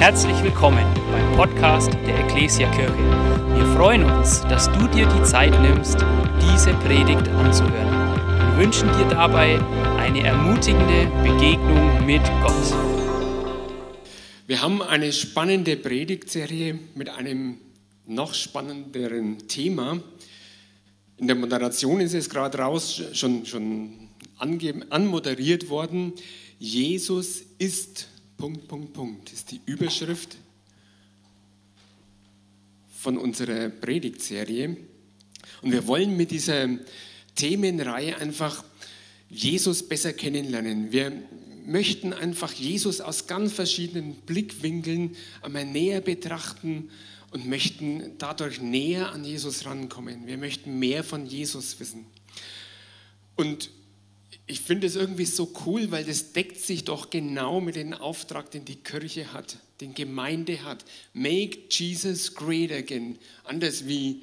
Herzlich 0.00 0.42
willkommen 0.42 0.86
beim 1.12 1.36
Podcast 1.36 1.92
der 2.06 2.20
Ecclesia 2.20 2.70
Kirche. 2.70 2.96
Wir 3.54 3.66
freuen 3.76 4.02
uns, 4.04 4.40
dass 4.48 4.64
du 4.72 4.88
dir 4.88 5.06
die 5.06 5.22
Zeit 5.24 5.52
nimmst, 5.60 5.98
diese 6.40 6.72
Predigt 6.76 7.28
anzuhören 7.28 8.18
und 8.40 8.56
wünschen 8.56 8.88
dir 8.96 9.06
dabei 9.10 9.60
eine 9.98 10.24
ermutigende 10.24 11.04
Begegnung 11.22 12.06
mit 12.06 12.22
Gott. 12.42 12.74
Wir 14.46 14.62
haben 14.62 14.80
eine 14.80 15.12
spannende 15.12 15.76
Predigtserie 15.76 16.78
mit 16.94 17.10
einem 17.10 17.58
noch 18.06 18.32
spannenderen 18.32 19.48
Thema. 19.48 20.00
In 21.18 21.26
der 21.26 21.36
Moderation 21.36 22.00
ist 22.00 22.14
es 22.14 22.30
gerade 22.30 22.56
raus, 22.56 23.02
schon, 23.12 23.44
schon 23.44 24.08
anmoderiert 24.38 25.68
worden. 25.68 26.14
Jesus 26.58 27.42
ist 27.58 28.09
Punkt, 28.40 28.68
Punkt, 28.68 28.94
Punkt 28.94 29.32
ist 29.34 29.50
die 29.50 29.60
Überschrift 29.66 30.38
von 32.96 33.18
unserer 33.18 33.68
Predigtserie. 33.68 34.78
Und 35.60 35.72
wir 35.72 35.86
wollen 35.86 36.16
mit 36.16 36.30
dieser 36.30 36.66
Themenreihe 37.34 38.16
einfach 38.16 38.64
Jesus 39.28 39.86
besser 39.86 40.14
kennenlernen. 40.14 40.90
Wir 40.90 41.12
möchten 41.66 42.14
einfach 42.14 42.54
Jesus 42.54 43.02
aus 43.02 43.26
ganz 43.26 43.52
verschiedenen 43.52 44.14
Blickwinkeln 44.14 45.16
einmal 45.42 45.66
näher 45.66 46.00
betrachten 46.00 46.88
und 47.32 47.46
möchten 47.46 48.16
dadurch 48.16 48.58
näher 48.62 49.12
an 49.12 49.22
Jesus 49.22 49.66
rankommen. 49.66 50.26
Wir 50.26 50.38
möchten 50.38 50.78
mehr 50.78 51.04
von 51.04 51.26
Jesus 51.26 51.78
wissen. 51.78 52.06
Und 53.36 53.68
ich 54.46 54.60
finde 54.60 54.86
es 54.86 54.96
irgendwie 54.96 55.26
so 55.26 55.52
cool, 55.66 55.90
weil 55.90 56.04
das 56.04 56.32
deckt 56.32 56.60
sich 56.60 56.84
doch 56.84 57.10
genau 57.10 57.60
mit 57.60 57.76
dem 57.76 57.92
Auftrag, 57.92 58.50
den 58.50 58.64
die 58.64 58.82
Kirche 58.82 59.32
hat, 59.32 59.58
den 59.80 59.94
Gemeinde 59.94 60.64
hat. 60.64 60.84
Make 61.12 61.60
Jesus 61.70 62.34
great 62.34 62.72
again. 62.72 63.18
Anders 63.44 63.86
wie 63.86 64.22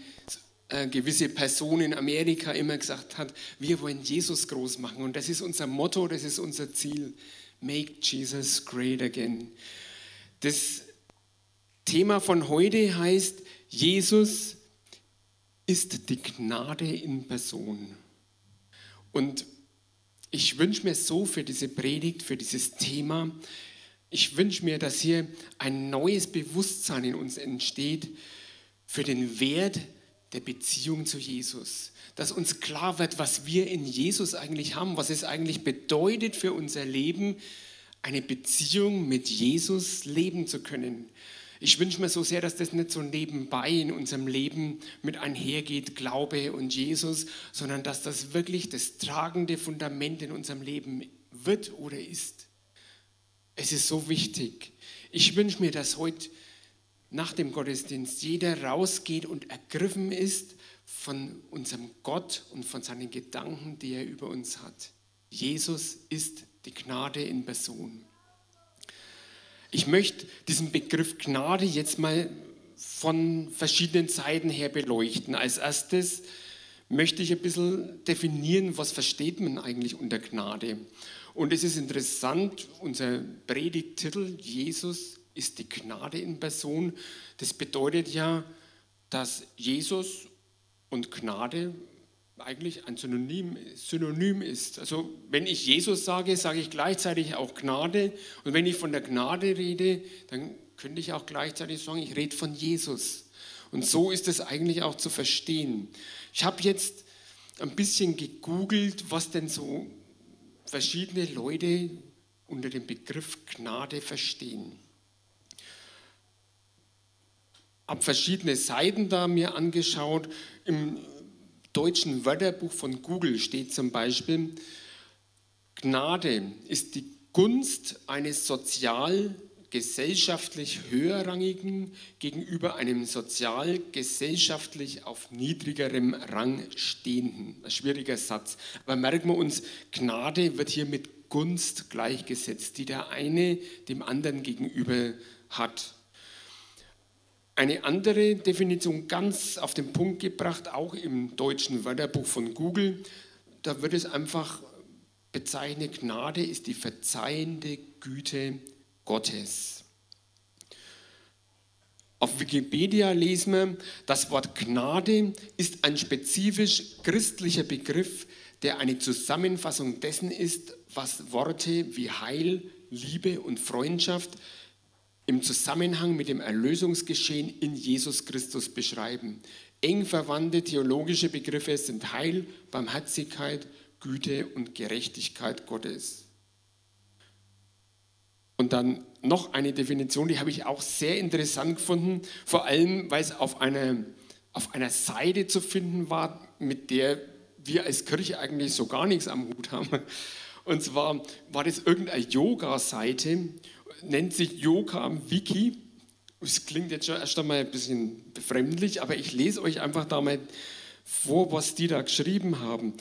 äh, 0.70 0.88
gewisse 0.88 1.30
Person 1.30 1.82
in 1.82 1.94
Amerika 1.94 2.52
immer 2.52 2.78
gesagt 2.78 3.18
hat, 3.18 3.34
wir 3.60 3.80
wollen 3.80 4.02
Jesus 4.02 4.48
groß 4.48 4.80
machen. 4.80 5.04
Und 5.04 5.16
das 5.16 5.30
ist 5.30 5.42
unser 5.42 5.68
Motto, 5.68 6.08
das 6.08 6.24
ist 6.24 6.40
unser 6.40 6.74
Ziel. 6.74 7.14
Make 7.62 7.96
Jesus 8.02 8.66
great 8.66 9.02
again. 9.02 9.52
Das 10.42 10.84
Thema 11.86 12.20
von 12.20 12.50
heute 12.50 12.98
heißt, 12.98 13.42
Jesus 13.70 14.58
ist 15.66 16.10
die 16.10 16.22
Gnade 16.22 16.90
in 16.90 17.28
Person. 17.28 17.96
Und 19.12 19.46
ich 20.32 20.58
wünsche 20.58 20.84
mir 20.84 20.96
so 20.96 21.26
für 21.26 21.44
diese 21.44 21.70
Predigt, 21.70 22.24
für 22.24 22.38
dieses 22.38 22.72
Thema, 22.72 23.32
ich 24.10 24.38
wünsche 24.38 24.64
mir, 24.64 24.80
dass 24.80 25.02
hier 25.02 25.28
ein 25.58 25.90
neues 25.90 26.28
Bewusstsein 26.28 27.04
in 27.04 27.16
uns 27.16 27.38
entsteht 27.38 28.10
für 28.86 29.04
den 29.04 29.40
Wert 29.40 29.80
der 30.34 30.40
Beziehung 30.40 31.06
zu 31.06 31.18
Jesus. 31.18 31.92
Dass 32.16 32.32
uns 32.32 32.60
klar 32.60 33.00
wird, 33.00 33.20
was 33.20 33.46
wir 33.46 33.68
in 33.68 33.86
Jesus 33.86 34.34
eigentlich 34.34 34.76
haben, 34.76 34.98
was 34.98 35.10
es 35.10 35.24
eigentlich 35.24 35.64
bedeutet 35.64 36.36
für 36.36 36.54
unser 36.54 36.86
Leben, 36.86 37.36
eine 38.02 38.22
Beziehung 38.22 39.08
mit 39.08 39.30
Jesus 39.30 40.06
leben 40.06 40.48
zu 40.48 40.62
können. 40.62 41.10
Ich 41.60 41.80
wünsche 41.80 42.02
mir 42.02 42.10
so 42.10 42.24
sehr, 42.24 42.42
dass 42.42 42.56
das 42.56 42.74
nicht 42.74 42.92
so 42.92 43.02
nebenbei 43.02 43.70
in 43.70 43.92
unserem 43.92 44.28
Leben 44.28 44.80
mit 45.02 45.18
einhergeht, 45.18 45.96
Glaube 45.96 46.54
und 46.54 46.76
Jesus, 46.76 47.26
sondern 47.52 47.84
dass 47.84 48.04
das 48.04 48.34
wirklich 48.34 48.70
das 48.70 48.98
tragende 48.98 49.58
Fundament 49.58 50.22
in 50.22 50.32
unserem 50.32 50.62
Leben 50.62 51.04
wird 51.32 51.74
oder 51.74 52.00
ist. 52.00 52.48
Es 53.56 53.72
ist 53.72 53.88
so 53.88 54.08
wichtig. 54.08 54.74
Ich 55.12 55.36
wünsche 55.36 55.62
mir, 55.62 55.72
dass 55.72 55.98
heute 55.98 56.30
nach 57.10 57.34
dem 57.34 57.52
Gottesdienst 57.52 58.22
jeder 58.22 58.64
rausgeht 58.64 59.26
und 59.26 59.50
ergriffen 59.50 60.12
ist 60.12 60.56
von 60.86 61.42
unserem 61.50 61.92
Gott 62.04 62.46
und 62.52 62.66
von 62.66 62.82
seinen 62.84 63.10
Gedanken, 63.10 63.80
die 63.80 63.94
er 63.94 64.06
über 64.06 64.28
uns 64.28 64.60
hat. 64.60 64.92
Jesus 65.30 65.98
ist 66.10 66.44
die 66.66 66.74
Gnade 66.74 67.22
in 67.24 67.46
Person. 67.46 68.07
Ich 69.72 69.88
möchte 69.88 70.26
diesen 70.48 70.72
Begriff 70.72 71.18
Gnade 71.18 71.66
jetzt 71.66 72.00
mal 72.00 72.30
von 72.76 73.50
verschiedenen 73.50 74.08
Seiten 74.08 74.50
her 74.50 74.70
beleuchten. 74.70 75.36
Als 75.36 75.58
erstes 75.58 76.24
möchte 76.90 77.22
ich 77.22 77.32
ein 77.32 77.40
bisschen 77.40 78.04
definieren, 78.06 78.78
was 78.78 78.92
versteht 78.92 79.40
man 79.40 79.58
eigentlich 79.58 80.00
unter 80.00 80.20
Gnade. 80.20 80.78
Und 81.34 81.52
es 81.54 81.64
ist 81.64 81.78
interessant, 81.78 82.68
unser 82.80 83.24
Predigttitel, 83.46 84.38
Jesus 84.40 85.20
ist 85.34 85.60
die 85.60 85.70
Gnade 85.70 86.20
in 86.20 86.40
Person, 86.40 86.94
das 87.38 87.54
bedeutet 87.54 88.08
ja, 88.14 88.44
dass 89.10 89.44
Jesus 89.56 90.28
und 90.90 91.12
Gnade 91.12 91.76
eigentlich 92.40 92.88
ein 92.88 92.98
Synonym, 92.98 93.58
Synonym 93.76 94.42
ist. 94.42 94.80
Also 94.80 95.10
wenn 95.30 95.48
ich 95.48 95.66
Jesus 95.66 96.06
sage, 96.06 96.38
sage 96.38 96.60
ich 96.60 96.70
gleichzeitig 96.70 97.36
auch 97.36 97.56
Gnade. 97.56 98.14
Und 98.44 98.54
wenn 98.54 98.66
ich 98.66 98.76
von 98.76 98.92
der 98.92 99.02
Gnade 99.02 99.58
rede, 99.58 100.02
dann 100.30 100.52
könnte 100.76 101.00
ich 101.00 101.14
auch 101.14 101.26
gleichzeitig 101.26 101.84
sagen, 101.84 102.00
ich 102.00 102.16
rede 102.16 102.36
von 102.36 102.54
Jesus. 102.54 103.26
Und 103.72 103.86
so 103.86 104.12
ist 104.12 104.28
es 104.28 104.40
eigentlich 104.40 104.84
auch 104.84 104.96
zu 104.96 105.10
verstehen. 105.10 105.88
Ich 106.34 106.44
habe 106.44 106.62
jetzt 106.62 107.04
ein 107.60 107.76
bisschen 107.76 108.16
gegoogelt, 108.16 109.10
was 109.10 109.32
denn 109.32 109.50
so 109.50 109.88
verschiedene 110.66 111.26
Leute 111.26 111.90
unter 112.46 112.70
dem 112.70 112.86
Begriff 112.86 113.46
Gnade 113.46 114.00
verstehen. 114.00 114.74
Habe 117.88 118.02
verschiedene 118.04 118.56
Seiten 118.56 119.10
da 119.10 119.28
mir 119.28 119.56
angeschaut. 119.56 120.30
Im 120.66 121.00
deutschen 121.74 122.26
Wörterbuch 122.26 122.72
von 122.72 123.02
Google 123.02 123.40
steht 123.40 123.74
zum 123.74 123.92
Beispiel, 123.92 124.56
Gnade 125.76 126.52
ist 126.68 126.96
die 126.96 127.06
Gunst 127.34 128.00
eines 128.08 128.48
sozial 128.48 129.36
gesellschaftlich 129.70 130.80
höherrangigen 130.90 131.92
gegenüber 132.20 132.78
einem 132.78 133.06
sozial 133.06 133.80
gesellschaftlich 133.92 135.06
auf 135.06 135.30
niedrigerem 135.32 136.14
Rang 136.14 136.64
stehenden. 136.76 137.58
Ein 137.64 137.72
schwieriger 137.72 138.18
Satz. 138.18 138.58
Aber 138.86 138.96
merken 138.96 139.30
wir 139.30 139.36
uns, 139.36 139.64
Gnade 139.92 140.58
wird 140.58 140.70
hier 140.70 140.86
mit 140.86 141.30
Gunst 141.30 141.90
gleichgesetzt, 141.90 142.78
die 142.78 142.86
der 142.86 143.10
eine 143.10 143.58
dem 143.90 144.02
anderen 144.02 144.44
gegenüber 144.44 145.14
hat. 145.50 145.97
Eine 147.58 147.86
andere 147.86 148.36
Definition 148.36 149.08
ganz 149.08 149.58
auf 149.58 149.74
den 149.74 149.92
Punkt 149.92 150.20
gebracht, 150.20 150.72
auch 150.72 150.94
im 150.94 151.36
deutschen 151.36 151.86
Wörterbuch 151.86 152.28
von 152.28 152.54
Google, 152.54 153.02
da 153.64 153.82
wird 153.82 153.94
es 153.94 154.06
einfach 154.06 154.62
bezeichnet, 155.32 156.02
Gnade 156.02 156.46
ist 156.46 156.68
die 156.68 156.76
verzeihende 156.76 157.80
Güte 158.00 158.60
Gottes. 159.06 159.86
Auf 162.20 162.40
Wikipedia 162.40 163.10
lesen 163.14 163.54
wir, 163.54 163.78
das 164.06 164.30
Wort 164.30 164.54
Gnade 164.54 165.34
ist 165.58 165.84
ein 165.84 165.98
spezifisch 165.98 167.02
christlicher 167.02 167.64
Begriff, 167.64 168.28
der 168.62 168.78
eine 168.78 169.00
Zusammenfassung 169.00 170.00
dessen 170.00 170.30
ist, 170.30 170.78
was 170.94 171.32
Worte 171.32 171.98
wie 171.98 172.12
Heil, 172.12 172.70
Liebe 172.92 173.42
und 173.42 173.60
Freundschaft 173.60 174.30
im 175.28 175.44
Zusammenhang 175.44 176.16
mit 176.16 176.30
dem 176.30 176.40
Erlösungsgeschehen 176.40 177.60
in 177.60 177.76
Jesus 177.76 178.26
Christus 178.26 178.70
beschreiben. 178.70 179.42
Eng 179.82 180.06
verwandte 180.06 180.64
theologische 180.64 181.30
Begriffe 181.30 181.78
sind 181.78 182.14
Heil, 182.14 182.48
Barmherzigkeit, 182.72 183.68
Güte 184.00 184.48
und 184.48 184.74
Gerechtigkeit 184.74 185.68
Gottes. 185.68 186.26
Und 188.56 188.74
dann 188.74 189.06
noch 189.22 189.54
eine 189.54 189.74
Definition, 189.74 190.30
die 190.30 190.40
habe 190.40 190.50
ich 190.50 190.66
auch 190.66 190.82
sehr 190.82 191.20
interessant 191.20 191.76
gefunden, 191.76 192.22
vor 192.46 192.66
allem 192.66 193.12
weil 193.12 193.22
es 193.22 193.34
auf 193.34 193.62
einer, 193.62 193.98
auf 194.54 194.74
einer 194.74 194.90
Seite 194.90 195.48
zu 195.48 195.62
finden 195.62 196.10
war, 196.10 196.48
mit 196.58 196.90
der 196.90 197.20
wir 197.58 197.84
als 197.84 198.06
Kirche 198.06 198.40
eigentlich 198.40 198.74
so 198.74 198.88
gar 198.88 199.06
nichts 199.06 199.28
am 199.28 199.50
Hut 199.50 199.72
haben. 199.72 199.90
Und 200.64 200.82
zwar 200.82 201.22
war 201.52 201.64
das 201.64 201.80
irgendeine 201.80 202.24
Yoga-Seite 202.24 203.50
nennt 204.04 204.34
sich 204.34 204.54
Yoga 204.54 205.12
Wiki. 205.30 205.78
Es 206.42 206.66
klingt 206.66 206.92
jetzt 206.92 207.06
schon 207.06 207.16
erst 207.16 207.38
einmal 207.40 207.60
ein 207.60 207.72
bisschen 207.72 208.32
befremdlich, 208.34 209.02
aber 209.02 209.16
ich 209.16 209.34
lese 209.34 209.62
euch 209.62 209.82
einfach 209.82 210.06
da 210.06 210.22
mal 210.22 210.40
vor, 211.04 211.52
was 211.52 211.76
die 211.76 211.88
da 211.88 212.02
geschrieben 212.02 212.60
haben. 212.60 212.94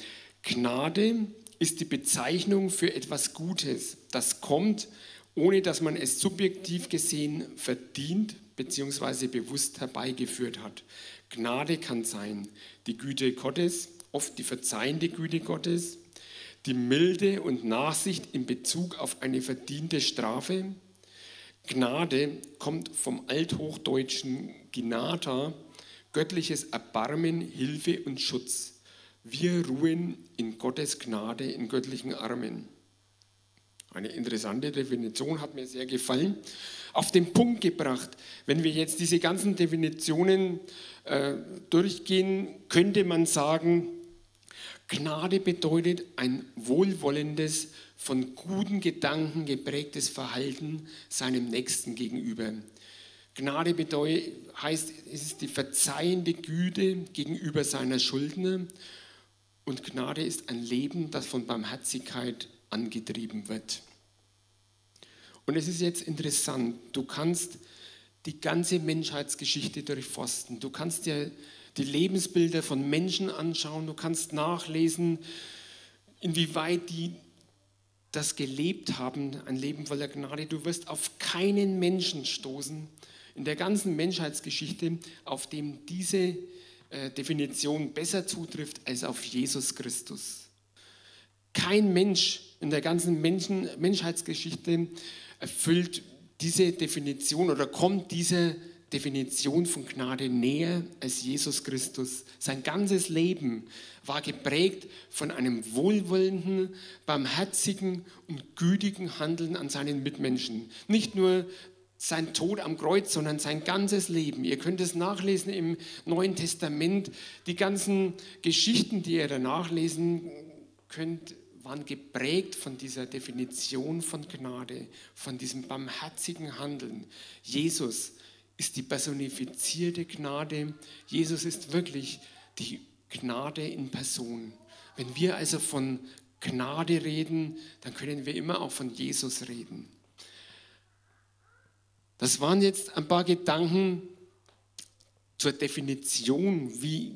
Gnade 0.43 1.27
ist 1.59 1.81
die 1.81 1.85
Bezeichnung 1.85 2.71
für 2.71 2.95
etwas 2.95 3.35
Gutes, 3.35 3.97
das 4.11 4.41
kommt, 4.41 4.89
ohne 5.35 5.61
dass 5.61 5.81
man 5.81 5.97
es 5.97 6.21
subjektiv 6.21 6.89
gesehen 6.89 7.45
verdient 7.57 8.37
bzw. 8.57 9.27
bewusst 9.27 9.81
herbeigeführt 9.81 10.61
hat. 10.61 10.83
Gnade 11.31 11.79
kann 11.79 12.05
sein 12.05 12.49
die 12.87 12.97
Güte 12.97 13.33
Gottes, 13.33 13.89
oft 14.13 14.39
die 14.39 14.45
verzeihende 14.45 15.09
Güte 15.09 15.41
Gottes, 15.41 15.99
die 16.65 16.75
Milde 16.75 17.43
und 17.43 17.65
Nachsicht 17.65 18.33
in 18.33 18.47
Bezug 18.47 18.99
auf 18.99 19.23
eine 19.23 19.43
verdiente 19.43 20.01
Strafe, 20.01 20.65
Gnade 21.67 22.31
kommt 22.59 22.95
vom 22.97 23.25
althochdeutschen 23.27 24.55
Gnata, 24.73 25.53
göttliches 26.13 26.65
Erbarmen, 26.65 27.41
Hilfe 27.41 28.03
und 28.05 28.21
Schutz. 28.21 28.81
Wir 29.25 29.67
ruhen 29.67 30.17
in 30.37 30.59
Gottes 30.59 30.99
Gnade, 30.99 31.45
in 31.45 31.69
göttlichen 31.69 32.15
Armen. 32.15 32.69
Eine 33.93 34.09
interessante 34.09 34.73
Definition 34.73 35.41
hat 35.41 35.55
mir 35.55 35.67
sehr 35.67 35.87
gefallen. 35.87 36.37
Auf 36.93 37.13
den 37.13 37.33
Punkt 37.33 37.63
gebracht, 37.63 38.11
wenn 38.45 38.63
wir 38.63 38.71
jetzt 38.71 39.01
diese 39.01 39.19
ganzen 39.19 39.57
Definitionen 39.57 40.61
äh, 41.05 41.35
durchgehen, 41.71 42.49
könnte 42.69 43.05
man 43.05 43.27
sagen, 43.27 43.89
Gnade 44.89 45.41
bedeutet 45.41 46.05
ein 46.17 46.45
wohlwollendes, 46.55 47.69
von 47.97 48.35
guten 48.35 48.81
Gedanken 48.81 49.47
geprägtes 49.47 50.09
Verhalten 50.09 50.87
seinem 51.09 51.49
Nächsten 51.49 51.95
gegenüber. 51.95 52.53
Gnade 53.35 53.75
bedeutet, 53.75 54.33
heißt, 54.63 54.93
es 55.13 55.23
ist 55.23 55.41
die 55.41 55.49
verzeihende 55.49 56.35
Güte 56.35 56.97
gegenüber 57.13 57.65
seiner 57.65 57.99
Schuldner 57.99 58.61
und 59.65 59.83
Gnade 59.83 60.23
ist 60.23 60.49
ein 60.49 60.63
Leben, 60.63 61.11
das 61.11 61.27
von 61.27 61.47
Barmherzigkeit 61.47 62.49
angetrieben 62.71 63.49
wird. 63.49 63.83
Und 65.45 65.57
es 65.57 65.69
ist 65.69 65.81
jetzt 65.81 66.03
interessant, 66.03 66.77
du 66.93 67.05
kannst 67.05 67.59
die 68.27 68.41
ganze 68.41 68.79
Menschheitsgeschichte 68.79 69.83
durchforsten. 69.83 70.61
Du 70.61 70.71
kannst 70.71 71.07
dir 71.07 71.31
die 71.77 71.85
Lebensbilder 71.85 72.63
von 72.63 72.89
Menschen 72.89 73.31
anschauen, 73.31 73.87
du 73.87 73.95
kannst 73.95 74.33
nachlesen, 74.33 75.19
inwieweit 76.21 76.89
die 76.91 77.13
das 78.13 78.37
gelebt 78.37 78.99
haben, 78.99 79.37
ein 79.47 79.57
Leben 79.57 79.87
voller 79.87 80.09
Gnade. 80.09 80.47
Du 80.47 80.65
wirst 80.65 80.89
auf 80.89 81.19
keinen 81.19 81.79
Menschen 81.79 82.25
stoßen 82.25 82.89
in 83.35 83.45
der 83.45 83.57
ganzen 83.57 83.95
Menschheitsgeschichte, 83.95 84.99
auf 85.25 85.47
dem 85.49 85.85
diese 85.87 86.37
äh, 86.89 87.11
Definition 87.11 87.93
besser 87.93 88.27
zutrifft 88.27 88.81
als 88.87 89.05
auf 89.05 89.23
Jesus 89.25 89.75
Christus. 89.75 90.49
Kein 91.53 91.93
Mensch 91.93 92.41
in 92.61 92.71
der 92.71 92.81
ganzen 92.81 93.21
Menschen, 93.21 93.69
Menschheitsgeschichte 93.79 94.89
erfüllt 95.39 96.03
diese 96.41 96.73
Definition 96.73 97.51
oder 97.51 97.67
kommt 97.67 98.13
diese 98.13 98.51
Definition 98.51 98.76
von 99.01 99.87
Gnade 99.87 100.29
näher 100.29 100.83
als 101.01 101.23
Jesus 101.23 101.65
Christus. 101.65 102.25
Sein 102.39 102.63
ganzes 102.63 103.09
Leben 103.09 103.65
war 104.05 104.23
geprägt 104.23 104.89
von 105.11 105.31
einem 105.31 105.75
wohlwollenden, 105.75 106.75
barmherzigen 107.07 108.05
und 108.29 108.57
gütigen 108.57 109.19
Handeln 109.19 109.57
an 109.57 109.69
seinen 109.69 110.03
Mitmenschen. 110.03 110.71
Nicht 110.89 111.15
nur 111.15 111.47
sein 111.99 112.35
Tod 112.35 112.61
am 112.61 112.77
Kreuz, 112.77 113.13
sondern 113.13 113.39
sein 113.39 113.65
ganzes 113.65 114.09
Leben. 114.09 114.45
Ihr 114.45 114.59
könnt 114.59 114.81
es 114.81 114.95
nachlesen 114.95 115.53
im 115.53 115.77
Neuen 116.05 116.37
Testament. 116.37 117.11
Die 117.47 117.57
ganzen 117.57 118.15
Geschichten, 118.43 119.03
die 119.03 119.15
ihr 119.15 119.29
da 119.29 119.39
nachlesen 119.39 120.31
könnt, 120.89 121.35
waren 121.63 121.85
geprägt 121.85 122.55
von 122.55 122.79
dieser 122.79 123.07
Definition 123.07 124.01
von 124.01 124.29
Gnade, 124.29 124.87
von 125.15 125.37
diesem 125.37 125.63
barmherzigen 125.63 126.61
Handeln. 126.61 127.07
Jesus 127.43 128.13
ist 128.57 128.77
die 128.77 128.83
personifizierte 128.83 130.05
Gnade. 130.05 130.75
Jesus 131.07 131.45
ist 131.45 131.73
wirklich 131.73 132.21
die 132.59 132.81
Gnade 133.11 133.67
in 133.67 133.91
Person. 133.91 134.53
Wenn 134.97 135.15
wir 135.17 135.37
also 135.37 135.59
von 135.59 136.01
Gnade 136.41 137.05
reden, 137.05 137.57
dann 137.83 137.95
können 137.95 138.27
wir 138.27 138.35
immer 138.35 138.61
auch 138.61 138.71
von 138.71 138.91
Jesus 138.91 139.49
reden. 139.49 139.89
Das 142.19 142.41
waren 142.41 142.63
jetzt 142.63 142.97
ein 142.97 143.09
paar 143.09 143.25
Gedanken 143.25 144.03
zur 145.39 145.53
Definition, 145.53 146.83
wie 146.83 147.15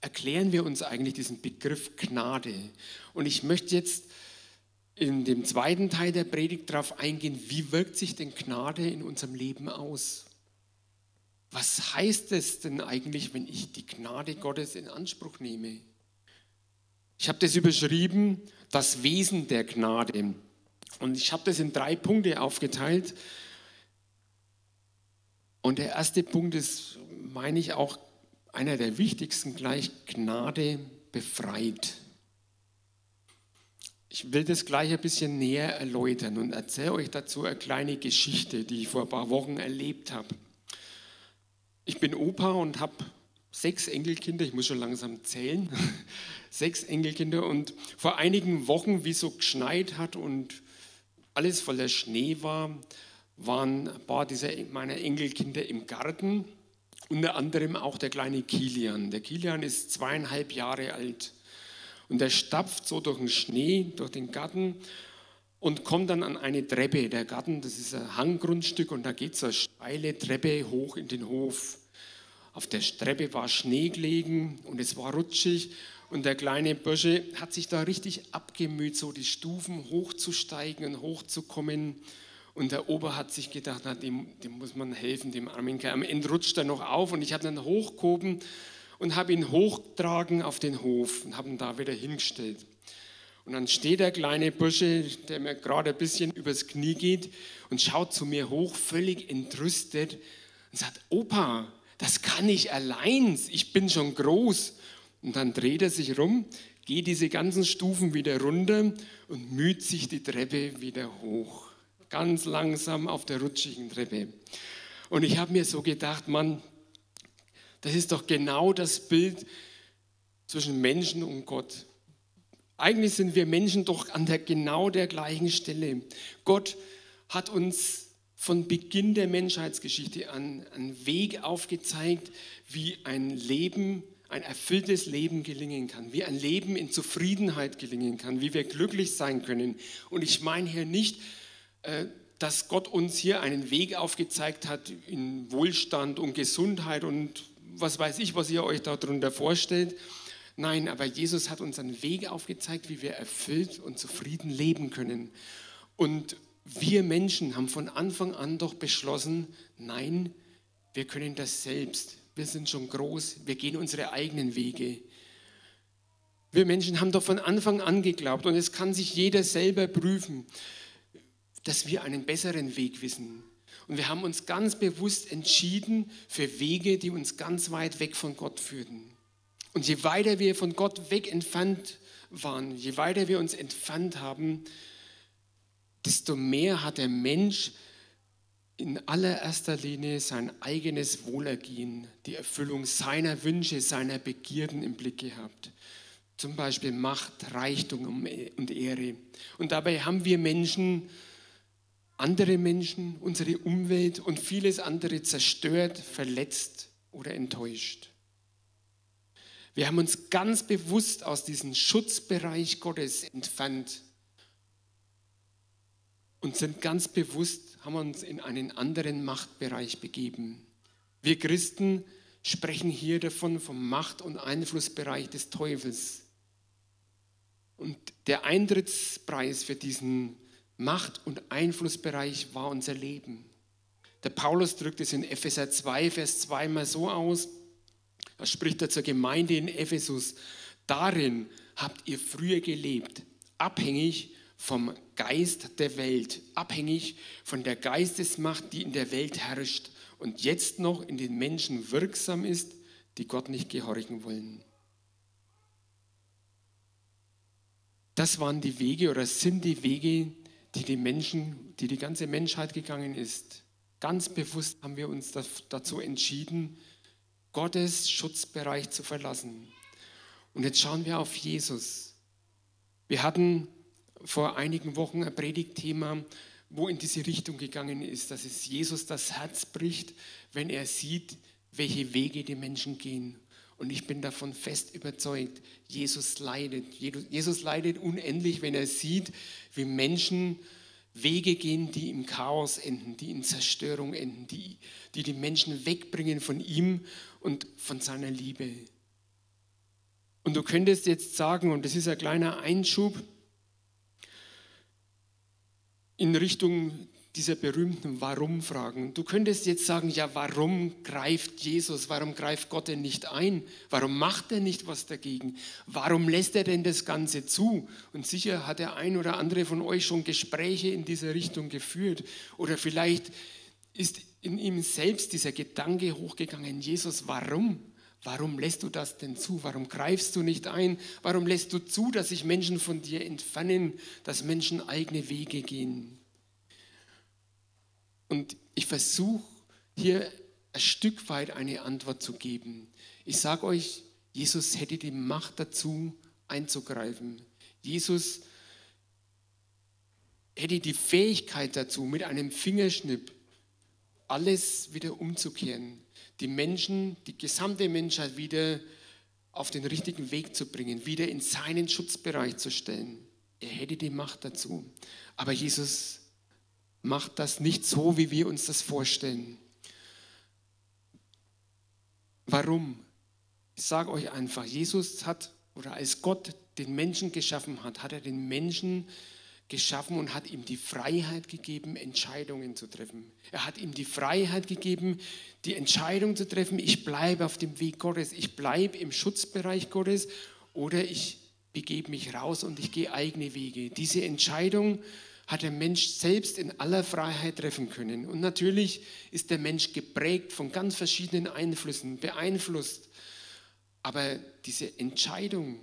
erklären 0.00 0.52
wir 0.52 0.64
uns 0.64 0.82
eigentlich 0.82 1.14
diesen 1.14 1.40
Begriff 1.40 1.96
Gnade. 1.96 2.54
Und 3.12 3.26
ich 3.26 3.42
möchte 3.42 3.74
jetzt 3.74 4.04
in 4.94 5.24
dem 5.24 5.44
zweiten 5.44 5.90
Teil 5.90 6.12
der 6.12 6.24
Predigt 6.24 6.70
darauf 6.70 7.00
eingehen, 7.00 7.38
wie 7.48 7.72
wirkt 7.72 7.96
sich 7.96 8.14
denn 8.14 8.34
Gnade 8.34 8.88
in 8.88 9.02
unserem 9.02 9.34
Leben 9.34 9.68
aus? 9.68 10.26
Was 11.50 11.94
heißt 11.94 12.32
es 12.32 12.60
denn 12.60 12.80
eigentlich, 12.80 13.32
wenn 13.34 13.46
ich 13.46 13.72
die 13.72 13.86
Gnade 13.86 14.34
Gottes 14.34 14.74
in 14.74 14.88
Anspruch 14.88 15.40
nehme? 15.40 15.80
Ich 17.18 17.28
habe 17.28 17.38
das 17.38 17.56
überschrieben, 17.56 18.42
das 18.70 19.02
Wesen 19.02 19.48
der 19.48 19.64
Gnade. 19.64 20.34
Und 21.00 21.16
ich 21.16 21.32
habe 21.32 21.42
das 21.44 21.60
in 21.60 21.72
drei 21.72 21.96
Punkte 21.96 22.40
aufgeteilt. 22.40 23.14
Und 25.62 25.78
der 25.78 25.90
erste 25.90 26.22
Punkt 26.22 26.54
ist, 26.54 26.98
meine 27.32 27.58
ich, 27.58 27.72
auch 27.72 27.98
einer 28.52 28.76
der 28.76 28.98
wichtigsten 28.98 29.54
gleich, 29.54 29.90
Gnade 30.06 30.78
befreit. 31.12 31.94
Ich 34.08 34.32
will 34.32 34.44
das 34.44 34.64
gleich 34.64 34.92
ein 34.92 35.00
bisschen 35.00 35.38
näher 35.38 35.76
erläutern 35.76 36.38
und 36.38 36.52
erzähle 36.52 36.92
euch 36.92 37.10
dazu 37.10 37.44
eine 37.44 37.56
kleine 37.56 37.96
Geschichte, 37.96 38.64
die 38.64 38.82
ich 38.82 38.88
vor 38.88 39.02
ein 39.02 39.08
paar 39.08 39.28
Wochen 39.28 39.58
erlebt 39.58 40.12
habe. 40.12 40.28
Ich 41.88 42.00
bin 42.00 42.16
Opa 42.16 42.50
und 42.50 42.80
habe 42.80 42.96
sechs 43.52 43.86
Enkelkinder, 43.86 44.44
ich 44.44 44.52
muss 44.52 44.66
schon 44.66 44.80
langsam 44.80 45.22
zählen, 45.22 45.68
sechs 46.50 46.82
Enkelkinder 46.82 47.46
und 47.46 47.74
vor 47.96 48.18
einigen 48.18 48.66
Wochen, 48.66 49.04
wie 49.04 49.10
es 49.10 49.20
so 49.20 49.30
geschneit 49.30 49.96
hat 49.96 50.16
und 50.16 50.62
alles 51.34 51.60
voller 51.60 51.88
Schnee 51.88 52.38
war, 52.40 52.76
waren 53.36 53.86
ein 53.86 54.00
paar 54.00 54.26
dieser 54.26 54.50
meiner 54.72 54.96
Enkelkinder 54.96 55.64
im 55.64 55.86
Garten, 55.86 56.44
unter 57.08 57.36
anderem 57.36 57.76
auch 57.76 57.98
der 57.98 58.10
kleine 58.10 58.42
Kilian. 58.42 59.12
Der 59.12 59.20
Kilian 59.20 59.62
ist 59.62 59.92
zweieinhalb 59.92 60.50
Jahre 60.50 60.94
alt. 60.94 61.34
Und 62.08 62.20
der 62.20 62.30
stapft 62.30 62.88
so 62.88 62.98
durch 63.00 63.18
den 63.18 63.28
Schnee, 63.28 63.92
durch 63.94 64.10
den 64.10 64.32
Garten 64.32 64.74
und 65.66 65.82
kommt 65.82 66.10
dann 66.10 66.22
an 66.22 66.36
eine 66.36 66.64
Treppe. 66.64 67.08
Der 67.08 67.24
Garten, 67.24 67.60
das 67.60 67.76
ist 67.76 67.92
ein 67.92 68.16
Hanggrundstück 68.16 68.92
und 68.92 69.02
da 69.04 69.10
geht 69.10 69.34
so 69.34 69.46
eine 69.46 69.52
steile 69.52 70.16
Treppe 70.16 70.64
hoch 70.70 70.96
in 70.96 71.08
den 71.08 71.26
Hof. 71.26 71.78
Auf 72.52 72.68
der 72.68 72.80
Treppe 72.80 73.34
war 73.34 73.48
Schnee 73.48 73.88
gelegen 73.88 74.60
und 74.62 74.80
es 74.80 74.96
war 74.96 75.12
rutschig 75.12 75.72
und 76.08 76.24
der 76.24 76.36
kleine 76.36 76.76
Bursche 76.76 77.24
hat 77.40 77.52
sich 77.52 77.66
da 77.66 77.80
richtig 77.80 78.32
abgemüht, 78.32 78.96
so 78.96 79.10
die 79.10 79.24
Stufen 79.24 79.90
hochzusteigen 79.90 80.86
und 80.86 81.00
hochzukommen. 81.00 81.96
Und 82.54 82.70
der 82.70 82.88
Ober 82.88 83.16
hat 83.16 83.32
sich 83.32 83.50
gedacht, 83.50 83.82
na, 83.84 83.96
dem, 83.96 84.28
dem 84.44 84.52
muss 84.52 84.76
man 84.76 84.92
helfen, 84.92 85.32
dem 85.32 85.48
armen 85.48 85.78
Kerl. 85.78 85.94
Am 85.94 86.04
Ende 86.04 86.28
rutscht 86.28 86.56
er 86.56 86.62
noch 86.62 86.80
auf 86.80 87.10
und 87.10 87.22
ich 87.22 87.32
habe 87.32 87.42
dann 87.42 87.64
hochgehoben 87.64 88.38
und 89.00 89.16
habe 89.16 89.32
ihn 89.32 89.50
hochtragen 89.50 90.42
auf 90.42 90.60
den 90.60 90.80
Hof 90.80 91.24
und 91.24 91.36
habe 91.36 91.48
ihn 91.48 91.58
da 91.58 91.76
wieder 91.76 91.92
hingestellt. 91.92 92.64
Und 93.46 93.52
dann 93.52 93.68
steht 93.68 94.00
der 94.00 94.10
kleine 94.10 94.50
Bursche, 94.50 95.04
der 95.28 95.38
mir 95.38 95.54
gerade 95.54 95.90
ein 95.90 95.96
bisschen 95.96 96.32
übers 96.32 96.66
Knie 96.66 96.94
geht 96.94 97.32
und 97.70 97.80
schaut 97.80 98.12
zu 98.12 98.26
mir 98.26 98.50
hoch, 98.50 98.74
völlig 98.74 99.30
entrüstet 99.30 100.18
und 100.72 100.78
sagt, 100.78 101.00
Opa, 101.10 101.72
das 101.98 102.22
kann 102.22 102.48
ich 102.48 102.72
allein, 102.72 103.38
ich 103.48 103.72
bin 103.72 103.88
schon 103.88 104.16
groß. 104.16 104.74
Und 105.22 105.36
dann 105.36 105.54
dreht 105.54 105.82
er 105.82 105.90
sich 105.90 106.18
rum, 106.18 106.44
geht 106.84 107.06
diese 107.06 107.28
ganzen 107.28 107.64
Stufen 107.64 108.14
wieder 108.14 108.40
runter 108.40 108.92
und 109.28 109.52
müht 109.52 109.80
sich 109.80 110.08
die 110.08 110.24
Treppe 110.24 110.80
wieder 110.80 111.22
hoch. 111.22 111.70
Ganz 112.10 112.46
langsam 112.46 113.06
auf 113.06 113.26
der 113.26 113.40
rutschigen 113.40 113.88
Treppe. 113.90 114.28
Und 115.08 115.22
ich 115.22 115.38
habe 115.38 115.52
mir 115.52 115.64
so 115.64 115.82
gedacht, 115.82 116.26
Mann, 116.26 116.60
das 117.80 117.94
ist 117.94 118.10
doch 118.10 118.26
genau 118.26 118.72
das 118.72 119.06
Bild 119.08 119.46
zwischen 120.48 120.80
Menschen 120.80 121.22
und 121.22 121.46
Gott. 121.46 121.86
Eigentlich 122.78 123.14
sind 123.14 123.34
wir 123.34 123.46
Menschen 123.46 123.84
doch 123.84 124.10
an 124.10 124.26
der 124.26 124.38
genau 124.38 124.90
der 124.90 125.06
gleichen 125.06 125.50
Stelle. 125.50 126.02
Gott 126.44 126.76
hat 127.28 127.48
uns 127.48 128.06
von 128.34 128.68
Beginn 128.68 129.14
der 129.14 129.28
Menschheitsgeschichte 129.28 130.30
an 130.30 130.66
einen 130.74 131.06
Weg 131.06 131.42
aufgezeigt, 131.42 132.30
wie 132.68 132.98
ein 133.04 133.30
Leben, 133.30 134.02
ein 134.28 134.42
erfülltes 134.42 135.06
Leben 135.06 135.42
gelingen 135.42 135.88
kann, 135.88 136.12
wie 136.12 136.24
ein 136.24 136.38
Leben 136.38 136.76
in 136.76 136.90
Zufriedenheit 136.90 137.78
gelingen 137.78 138.18
kann, 138.18 138.40
wie 138.40 138.52
wir 138.52 138.64
glücklich 138.64 139.16
sein 139.16 139.42
können. 139.42 139.76
Und 140.10 140.22
ich 140.22 140.42
meine 140.42 140.68
hier 140.68 140.84
nicht, 140.84 141.20
äh, 141.82 142.06
dass 142.38 142.68
Gott 142.68 142.88
uns 142.88 143.16
hier 143.16 143.40
einen 143.40 143.70
Weg 143.70 143.94
aufgezeigt 143.94 144.68
hat 144.68 144.92
in 145.06 145.50
Wohlstand 145.50 146.18
und 146.18 146.34
Gesundheit 146.34 147.04
und 147.04 147.44
was 147.74 147.98
weiß 147.98 148.18
ich, 148.18 148.34
was 148.34 148.50
ihr 148.50 148.64
euch 148.64 148.82
darunter 148.82 149.30
vorstellt, 149.30 149.94
Nein, 150.56 150.88
aber 150.88 151.04
Jesus 151.04 151.50
hat 151.50 151.60
uns 151.60 151.78
einen 151.78 152.02
Weg 152.02 152.30
aufgezeigt, 152.30 152.88
wie 152.88 153.02
wir 153.02 153.12
erfüllt 153.12 153.78
und 153.78 153.98
zufrieden 153.98 154.50
leben 154.50 154.90
können. 154.90 155.30
Und 155.96 156.36
wir 156.64 157.02
Menschen 157.02 157.56
haben 157.56 157.68
von 157.68 157.88
Anfang 157.88 158.34
an 158.34 158.58
doch 158.58 158.74
beschlossen, 158.74 159.46
nein, 159.78 160.34
wir 160.94 161.06
können 161.06 161.34
das 161.34 161.62
selbst. 161.62 162.16
Wir 162.34 162.46
sind 162.46 162.68
schon 162.68 162.88
groß, 162.88 163.40
wir 163.44 163.54
gehen 163.54 163.76
unsere 163.76 164.12
eigenen 164.12 164.54
Wege. 164.56 164.98
Wir 166.52 166.64
Menschen 166.64 167.00
haben 167.00 167.12
doch 167.12 167.22
von 167.22 167.38
Anfang 167.38 167.82
an 167.82 168.02
geglaubt 168.02 168.46
und 168.46 168.54
es 168.54 168.72
kann 168.72 168.94
sich 168.94 169.14
jeder 169.14 169.42
selber 169.42 169.86
prüfen, 169.86 170.46
dass 171.64 171.86
wir 171.86 172.02
einen 172.02 172.24
besseren 172.24 172.76
Weg 172.76 173.02
wissen. 173.02 173.42
Und 173.88 173.98
wir 173.98 174.08
haben 174.08 174.22
uns 174.22 174.46
ganz 174.46 174.78
bewusst 174.78 175.30
entschieden 175.30 176.10
für 176.28 176.58
Wege, 176.58 176.98
die 176.98 177.10
uns 177.10 177.36
ganz 177.36 177.70
weit 177.70 178.00
weg 178.00 178.16
von 178.16 178.36
Gott 178.36 178.58
führten. 178.58 179.15
Und 179.76 179.86
je 179.86 180.02
weiter 180.04 180.38
wir 180.38 180.54
von 180.54 180.72
Gott 180.72 181.10
weg 181.10 181.30
entfernt 181.30 181.98
waren, 182.30 182.74
je 182.74 182.96
weiter 182.96 183.28
wir 183.28 183.38
uns 183.38 183.52
entfernt 183.52 184.18
haben, 184.20 184.64
desto 186.02 186.34
mehr 186.34 186.82
hat 186.82 186.96
der 186.96 187.10
Mensch 187.10 187.72
in 188.78 189.06
allererster 189.06 189.76
Linie 189.76 190.20
sein 190.20 190.50
eigenes 190.62 191.26
Wohlergehen, 191.26 192.08
die 192.24 192.36
Erfüllung 192.36 192.86
seiner 192.86 193.44
Wünsche, 193.44 193.82
seiner 193.82 194.18
Begierden 194.18 194.82
im 194.82 194.94
Blick 194.94 195.18
gehabt. 195.18 195.72
Zum 196.38 196.56
Beispiel 196.56 196.92
Macht, 196.92 197.52
Reichtum 197.52 198.26
und 198.56 198.70
Ehre. 198.70 199.14
Und 199.58 199.72
dabei 199.72 200.00
haben 200.00 200.24
wir 200.24 200.38
Menschen, 200.38 201.10
andere 202.16 202.56
Menschen, 202.56 203.16
unsere 203.20 203.58
Umwelt 203.58 204.20
und 204.20 204.40
vieles 204.40 204.78
andere 204.78 205.20
zerstört, 205.20 205.98
verletzt 205.98 206.88
oder 207.12 207.34
enttäuscht. 207.34 208.08
Wir 209.76 209.86
haben 209.86 209.98
uns 209.98 210.30
ganz 210.30 210.62
bewusst 210.62 211.22
aus 211.22 211.44
diesem 211.44 211.74
Schutzbereich 211.74 212.80
Gottes 212.80 213.24
entfernt 213.24 214.00
und 216.40 216.56
sind 216.56 216.80
ganz 216.80 217.08
bewusst, 217.08 217.76
haben 217.84 217.94
uns 217.96 218.22
in 218.22 218.40
einen 218.40 218.72
anderen 218.72 219.22
Machtbereich 219.22 220.00
begeben. 220.00 220.66
Wir 221.20 221.38
Christen 221.38 222.04
sprechen 222.42 222.88
hier 222.88 223.20
davon 223.20 223.60
vom 223.60 223.86
Macht- 223.86 224.22
und 224.22 224.38
Einflussbereich 224.38 225.28
des 225.28 225.50
Teufels. 225.50 226.22
Und 227.76 227.98
der 228.28 228.44
Eintrittspreis 228.44 229.62
für 229.62 229.76
diesen 229.76 230.36
Macht- 230.78 231.20
und 231.26 231.42
Einflussbereich 231.50 232.54
war 232.54 232.70
unser 232.70 232.94
Leben. 232.94 233.44
Der 234.22 234.30
Paulus 234.30 234.76
drückt 234.76 235.02
es 235.02 235.12
in 235.12 235.22
Epheser 235.22 235.70
2, 235.70 236.12
Vers 236.12 236.40
2 236.40 236.68
mal 236.68 236.86
so 236.86 237.10
aus. 237.10 237.48
Da 238.36 238.46
spricht 238.46 238.82
er 238.82 238.90
zur 238.90 239.02
Gemeinde 239.02 239.56
in 239.56 239.68
Ephesus. 239.68 240.34
Darin 240.86 241.48
habt 241.76 242.08
ihr 242.08 242.18
früher 242.18 242.60
gelebt, 242.60 243.22
abhängig 243.58 244.34
vom 244.56 244.94
Geist 245.14 245.78
der 245.78 245.96
Welt, 245.96 246.40
abhängig 246.54 247.16
von 247.44 247.62
der 247.62 247.76
Geistesmacht, 247.76 248.72
die 248.72 248.82
in 248.82 248.92
der 248.92 249.10
Welt 249.10 249.38
herrscht 249.38 249.90
und 250.18 250.42
jetzt 250.42 250.78
noch 250.78 251.06
in 251.06 251.18
den 251.18 251.36
Menschen 251.36 251.90
wirksam 251.90 252.44
ist, 252.44 252.72
die 253.18 253.26
Gott 253.26 253.48
nicht 253.48 253.68
gehorchen 253.68 254.24
wollen. 254.24 254.62
Das 258.14 258.38
waren 258.40 258.62
die 258.62 258.78
Wege 258.78 259.10
oder 259.10 259.26
sind 259.26 259.64
die 259.64 259.82
Wege, 259.82 260.32
die 260.74 260.84
die 260.84 260.96
Menschen, 260.96 261.74
die 261.78 261.86
die 261.86 261.98
ganze 261.98 262.26
Menschheit 262.26 262.72
gegangen 262.72 263.14
ist. 263.14 263.62
Ganz 264.00 264.28
bewusst 264.30 264.78
haben 264.82 264.96
wir 264.96 265.08
uns 265.08 265.32
dazu 265.68 266.00
entschieden, 266.00 266.78
Gottes 267.56 268.10
Schutzbereich 268.10 268.90
zu 268.90 269.02
verlassen. 269.02 269.66
Und 270.52 270.64
jetzt 270.64 270.78
schauen 270.78 271.06
wir 271.06 271.18
auf 271.18 271.34
Jesus. 271.36 272.12
Wir 273.08 273.22
hatten 273.22 273.66
vor 274.26 274.58
einigen 274.58 274.94
Wochen 274.94 275.24
ein 275.24 275.34
Predigtthema, 275.34 276.22
wo 276.68 276.86
in 276.86 276.98
diese 276.98 277.26
Richtung 277.26 277.56
gegangen 277.56 278.02
ist, 278.02 278.30
dass 278.30 278.44
es 278.44 278.66
Jesus 278.66 279.06
das 279.06 279.32
Herz 279.32 279.64
bricht, 279.64 280.12
wenn 280.52 280.68
er 280.68 280.84
sieht, 280.84 281.38
welche 281.72 282.12
Wege 282.12 282.44
die 282.44 282.56
Menschen 282.56 282.98
gehen. 282.98 283.38
Und 283.78 283.88
ich 283.88 284.06
bin 284.06 284.20
davon 284.20 284.52
fest 284.52 284.94
überzeugt, 284.94 285.62
Jesus 285.88 286.38
leidet. 286.38 286.92
Jesus 286.92 287.62
leidet 287.62 287.96
unendlich, 287.96 288.60
wenn 288.60 288.74
er 288.74 288.86
sieht, 288.86 289.32
wie 289.72 289.86
Menschen 289.86 290.58
Wege 291.22 291.54
gehen, 291.54 291.90
die 291.92 292.10
im 292.10 292.26
Chaos 292.26 292.78
enden, 292.78 293.16
die 293.16 293.30
in 293.30 293.42
Zerstörung 293.42 294.12
enden, 294.12 294.46
die, 294.46 294.76
die 295.14 295.22
die 295.22 295.32
Menschen 295.32 295.86
wegbringen 295.86 296.40
von 296.40 296.60
ihm 296.60 297.00
und 297.40 297.66
von 297.76 298.00
seiner 298.00 298.30
Liebe. 298.30 298.70
Und 300.44 300.54
du 300.54 300.62
könntest 300.62 301.06
jetzt 301.06 301.36
sagen, 301.36 301.72
und 301.72 301.84
das 301.84 301.96
ist 301.96 302.06
ein 302.06 302.18
kleiner 302.18 302.60
Einschub 302.60 303.20
in 306.18 306.36
Richtung 306.36 307.08
dieser 307.36 307.54
berühmten 307.54 308.20
Warum-Fragen. 308.20 309.12
Du 309.12 309.22
könntest 309.22 309.66
jetzt 309.66 309.84
sagen, 309.84 310.08
ja, 310.08 310.34
warum 310.34 311.02
greift 311.02 311.60
Jesus, 311.60 312.08
warum 312.08 312.34
greift 312.34 312.70
Gott 312.70 312.88
denn 312.88 313.02
nicht 313.02 313.30
ein? 313.30 313.62
Warum 313.90 314.16
macht 314.16 314.52
er 314.52 314.60
nicht 314.60 314.86
was 314.86 315.06
dagegen? 315.06 315.56
Warum 315.86 316.28
lässt 316.28 316.56
er 316.56 316.64
denn 316.64 316.82
das 316.82 317.04
Ganze 317.04 317.44
zu? 317.44 317.88
Und 318.12 318.26
sicher 318.26 318.66
hat 318.66 318.78
der 318.78 318.96
ein 318.96 319.16
oder 319.18 319.36
andere 319.36 319.66
von 319.66 319.82
euch 319.82 320.06
schon 320.06 320.24
Gespräche 320.24 320.88
in 320.88 321.04
dieser 321.04 321.34
Richtung 321.34 321.68
geführt. 321.68 322.24
Oder 322.56 322.78
vielleicht 322.78 323.30
ist 323.92 324.20
in 324.40 324.58
ihm 324.58 324.82
selbst 324.82 325.32
dieser 325.32 325.52
Gedanke 325.52 326.16
hochgegangen, 326.16 326.80
Jesus, 326.80 327.28
warum? 327.28 327.80
Warum 328.22 328.58
lässt 328.58 328.82
du 328.82 328.88
das 328.88 329.18
denn 329.18 329.36
zu? 329.36 329.62
Warum 329.62 329.88
greifst 329.88 330.34
du 330.36 330.42
nicht 330.42 330.66
ein? 330.66 330.98
Warum 331.22 331.46
lässt 331.46 331.72
du 331.72 331.78
zu, 331.78 332.10
dass 332.10 332.30
sich 332.30 332.44
Menschen 332.44 332.80
von 332.80 333.02
dir 333.02 333.24
entfernen, 333.24 333.92
dass 334.24 334.42
Menschen 334.42 334.88
eigene 334.88 335.28
Wege 335.28 335.62
gehen? 335.62 336.18
Und 338.28 338.56
ich 338.74 338.86
versuche 338.86 339.44
hier 339.96 340.30
ein 340.72 340.80
Stück 340.80 341.28
weit 341.28 341.50
eine 341.50 341.82
Antwort 341.82 342.22
zu 342.22 342.34
geben. 342.34 342.88
Ich 343.24 343.38
sage 343.38 343.64
euch, 343.64 344.02
Jesus 344.32 344.78
hätte 344.78 344.98
die 344.98 345.10
Macht 345.10 345.58
dazu, 345.58 346.14
einzugreifen. 346.48 347.40
Jesus 347.82 348.40
hätte 350.54 350.80
die 350.80 350.92
Fähigkeit 350.92 351.76
dazu, 351.76 352.04
mit 352.04 352.22
einem 352.22 352.50
Fingerschnipp 352.50 353.32
alles 354.28 354.92
wieder 354.92 355.20
umzukehren, 355.20 355.98
die 356.40 356.48
Menschen, 356.48 357.16
die 357.26 357.38
gesamte 357.38 357.88
Menschheit 357.88 358.36
wieder 358.36 358.80
auf 359.52 359.70
den 359.70 359.86
richtigen 359.86 360.30
Weg 360.30 360.54
zu 360.54 360.66
bringen, 360.66 361.06
wieder 361.06 361.28
in 361.28 361.40
seinen 361.40 361.88
Schutzbereich 361.88 362.58
zu 362.58 362.70
stellen. 362.70 363.18
Er 363.60 363.68
hätte 363.68 363.96
die 363.96 364.10
Macht 364.10 364.44
dazu. 364.44 364.84
Aber 365.36 365.52
Jesus 365.52 366.20
macht 367.06 367.38
das 367.38 367.60
nicht 367.60 367.86
so, 367.86 368.16
wie 368.16 368.30
wir 368.30 368.46
uns 368.46 368.66
das 368.66 368.82
vorstellen. 368.82 369.58
Warum? 372.46 372.98
Ich 373.76 373.84
sage 373.84 374.10
euch 374.10 374.30
einfach, 374.32 374.64
Jesus 374.64 375.26
hat, 375.26 375.52
oder 375.74 375.94
als 375.94 376.22
Gott 376.22 376.54
den 376.78 376.94
Menschen 376.94 377.32
geschaffen 377.32 377.82
hat, 377.82 378.02
hat 378.02 378.12
er 378.12 378.20
den 378.20 378.48
Menschen 378.48 379.08
geschaffen 379.68 380.18
und 380.18 380.32
hat 380.32 380.48
ihm 380.50 380.64
die 380.64 380.76
Freiheit 380.76 381.48
gegeben, 381.48 381.96
Entscheidungen 381.96 382.76
zu 382.76 382.86
treffen. 382.86 383.32
Er 383.50 383.66
hat 383.66 383.78
ihm 383.78 383.92
die 383.92 384.04
Freiheit 384.04 384.68
gegeben, 384.68 385.18
die 385.64 385.74
Entscheidung 385.74 386.36
zu 386.36 386.46
treffen, 386.46 386.78
ich 386.78 387.04
bleibe 387.04 387.44
auf 387.44 387.58
dem 387.58 387.80
Weg 387.80 387.98
Gottes, 387.98 388.32
ich 388.32 388.54
bleibe 388.54 388.96
im 388.98 389.10
Schutzbereich 389.10 389.90
Gottes 389.90 390.28
oder 390.72 391.04
ich 391.04 391.38
begebe 391.72 392.10
mich 392.10 392.32
raus 392.32 392.62
und 392.62 392.78
ich 392.78 392.92
gehe 392.92 393.12
eigene 393.12 393.54
Wege. 393.54 393.90
Diese 393.90 394.22
Entscheidung 394.24 395.02
hat 395.46 395.62
der 395.62 395.70
Mensch 395.70 396.08
selbst 396.08 396.58
in 396.58 396.78
aller 396.80 397.04
Freiheit 397.04 397.56
treffen 397.56 397.88
können. 397.88 398.26
Und 398.26 398.40
natürlich 398.40 399.02
ist 399.30 399.50
der 399.50 399.58
Mensch 399.58 399.92
geprägt 399.92 400.52
von 400.52 400.72
ganz 400.72 400.96
verschiedenen 400.96 401.46
Einflüssen, 401.46 402.18
beeinflusst. 402.18 403.08
Aber 404.02 404.36
diese 404.64 404.98
Entscheidung, 404.98 405.80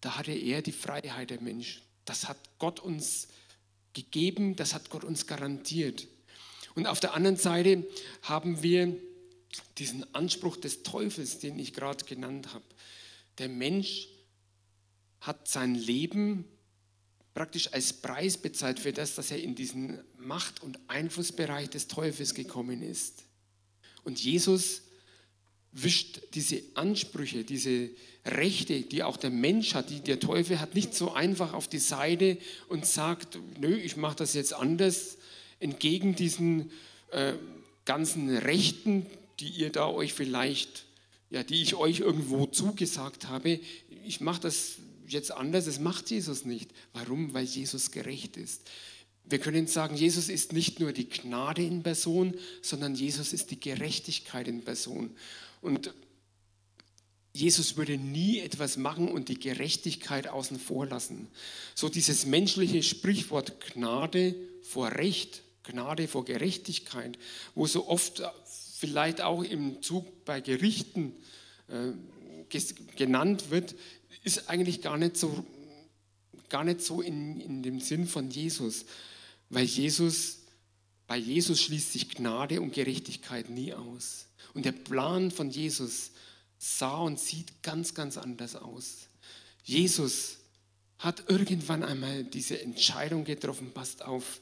da 0.00 0.16
hatte 0.16 0.32
er 0.32 0.62
die 0.62 0.72
Freiheit, 0.72 1.30
der 1.30 1.40
Mensch. 1.40 1.82
Das 2.04 2.28
hat 2.28 2.38
Gott 2.58 2.78
uns 2.78 3.28
gegeben, 3.92 4.54
das 4.54 4.72
hat 4.72 4.90
Gott 4.90 5.02
uns 5.02 5.26
garantiert. 5.26 6.06
Und 6.76 6.86
auf 6.86 7.00
der 7.00 7.14
anderen 7.14 7.36
Seite 7.36 7.84
haben 8.22 8.62
wir 8.62 8.96
diesen 9.78 10.14
Anspruch 10.14 10.56
des 10.56 10.82
Teufels, 10.82 11.38
den 11.38 11.58
ich 11.58 11.72
gerade 11.72 12.04
genannt 12.04 12.52
habe. 12.52 12.64
Der 13.38 13.48
Mensch 13.48 14.08
hat 15.20 15.48
sein 15.48 15.74
Leben 15.74 16.44
praktisch 17.36 17.70
als 17.74 17.92
Preis 17.92 18.38
bezahlt 18.38 18.80
für 18.80 18.94
das, 18.94 19.14
dass 19.14 19.30
er 19.30 19.42
in 19.42 19.54
diesen 19.54 19.98
Macht- 20.16 20.62
und 20.62 20.78
Einflussbereich 20.88 21.68
des 21.68 21.86
Teufels 21.86 22.32
gekommen 22.32 22.80
ist. 22.80 23.24
Und 24.04 24.18
Jesus 24.24 24.80
wischt 25.70 26.22
diese 26.32 26.62
Ansprüche, 26.76 27.44
diese 27.44 27.90
Rechte, 28.24 28.80
die 28.80 29.02
auch 29.02 29.18
der 29.18 29.28
Mensch 29.28 29.74
hat, 29.74 29.90
die 29.90 30.00
der 30.00 30.18
Teufel 30.18 30.60
hat, 30.60 30.74
nicht 30.74 30.94
so 30.94 31.12
einfach 31.12 31.52
auf 31.52 31.68
die 31.68 31.78
Seite 31.78 32.38
und 32.68 32.86
sagt, 32.86 33.38
nö, 33.60 33.76
ich 33.76 33.98
mache 33.98 34.16
das 34.16 34.32
jetzt 34.32 34.54
anders, 34.54 35.18
entgegen 35.60 36.16
diesen 36.16 36.70
äh, 37.10 37.34
ganzen 37.84 38.34
Rechten, 38.34 39.04
die 39.40 39.50
ihr 39.50 39.70
da 39.70 39.86
euch 39.86 40.14
vielleicht, 40.14 40.86
ja, 41.28 41.42
die 41.42 41.60
ich 41.60 41.74
euch 41.74 42.00
irgendwo 42.00 42.46
zugesagt 42.46 43.28
habe, 43.28 43.60
ich 44.06 44.22
mache 44.22 44.40
das 44.40 44.76
jetzt 45.08 45.32
anders, 45.32 45.66
das 45.66 45.80
macht 45.80 46.10
Jesus 46.10 46.44
nicht. 46.44 46.70
Warum? 46.92 47.34
Weil 47.34 47.44
Jesus 47.44 47.90
gerecht 47.90 48.36
ist. 48.36 48.62
Wir 49.24 49.38
können 49.38 49.66
sagen, 49.66 49.96
Jesus 49.96 50.28
ist 50.28 50.52
nicht 50.52 50.78
nur 50.78 50.92
die 50.92 51.08
Gnade 51.08 51.62
in 51.62 51.82
Person, 51.82 52.34
sondern 52.62 52.94
Jesus 52.94 53.32
ist 53.32 53.50
die 53.50 53.58
Gerechtigkeit 53.58 54.46
in 54.46 54.62
Person. 54.62 55.16
Und 55.60 55.92
Jesus 57.32 57.76
würde 57.76 57.98
nie 57.98 58.38
etwas 58.38 58.76
machen 58.76 59.08
und 59.08 59.28
die 59.28 59.38
Gerechtigkeit 59.38 60.28
außen 60.28 60.58
vor 60.58 60.86
lassen. 60.86 61.28
So 61.74 61.88
dieses 61.88 62.24
menschliche 62.24 62.82
Sprichwort 62.82 63.60
Gnade 63.60 64.34
vor 64.62 64.92
Recht 64.92 65.42
Gnade 65.66 66.08
vor 66.08 66.24
Gerechtigkeit, 66.24 67.18
wo 67.54 67.66
so 67.66 67.88
oft 67.88 68.22
vielleicht 68.78 69.20
auch 69.20 69.42
im 69.42 69.82
Zug 69.82 70.24
bei 70.24 70.40
Gerichten 70.40 71.12
äh, 71.68 71.92
genannt 72.96 73.50
wird, 73.50 73.74
ist 74.22 74.48
eigentlich 74.48 74.82
gar 74.82 74.96
nicht 74.96 75.16
so, 75.16 75.44
gar 76.48 76.64
nicht 76.64 76.80
so 76.80 77.00
in, 77.00 77.40
in 77.40 77.62
dem 77.62 77.80
Sinn 77.80 78.06
von 78.06 78.30
Jesus, 78.30 78.86
weil 79.50 79.64
Jesus, 79.64 80.38
bei 81.06 81.16
Jesus 81.16 81.62
schließt 81.62 81.92
sich 81.92 82.08
Gnade 82.08 82.60
und 82.60 82.72
Gerechtigkeit 82.74 83.50
nie 83.50 83.72
aus. 83.72 84.26
Und 84.54 84.64
der 84.64 84.72
Plan 84.72 85.30
von 85.30 85.50
Jesus 85.50 86.12
sah 86.58 86.98
und 86.98 87.20
sieht 87.20 87.62
ganz, 87.62 87.94
ganz 87.94 88.16
anders 88.16 88.56
aus. 88.56 89.08
Jesus 89.62 90.38
hat 90.98 91.24
irgendwann 91.28 91.82
einmal 91.82 92.24
diese 92.24 92.60
Entscheidung 92.60 93.24
getroffen, 93.24 93.72
passt 93.72 94.02
auf, 94.02 94.40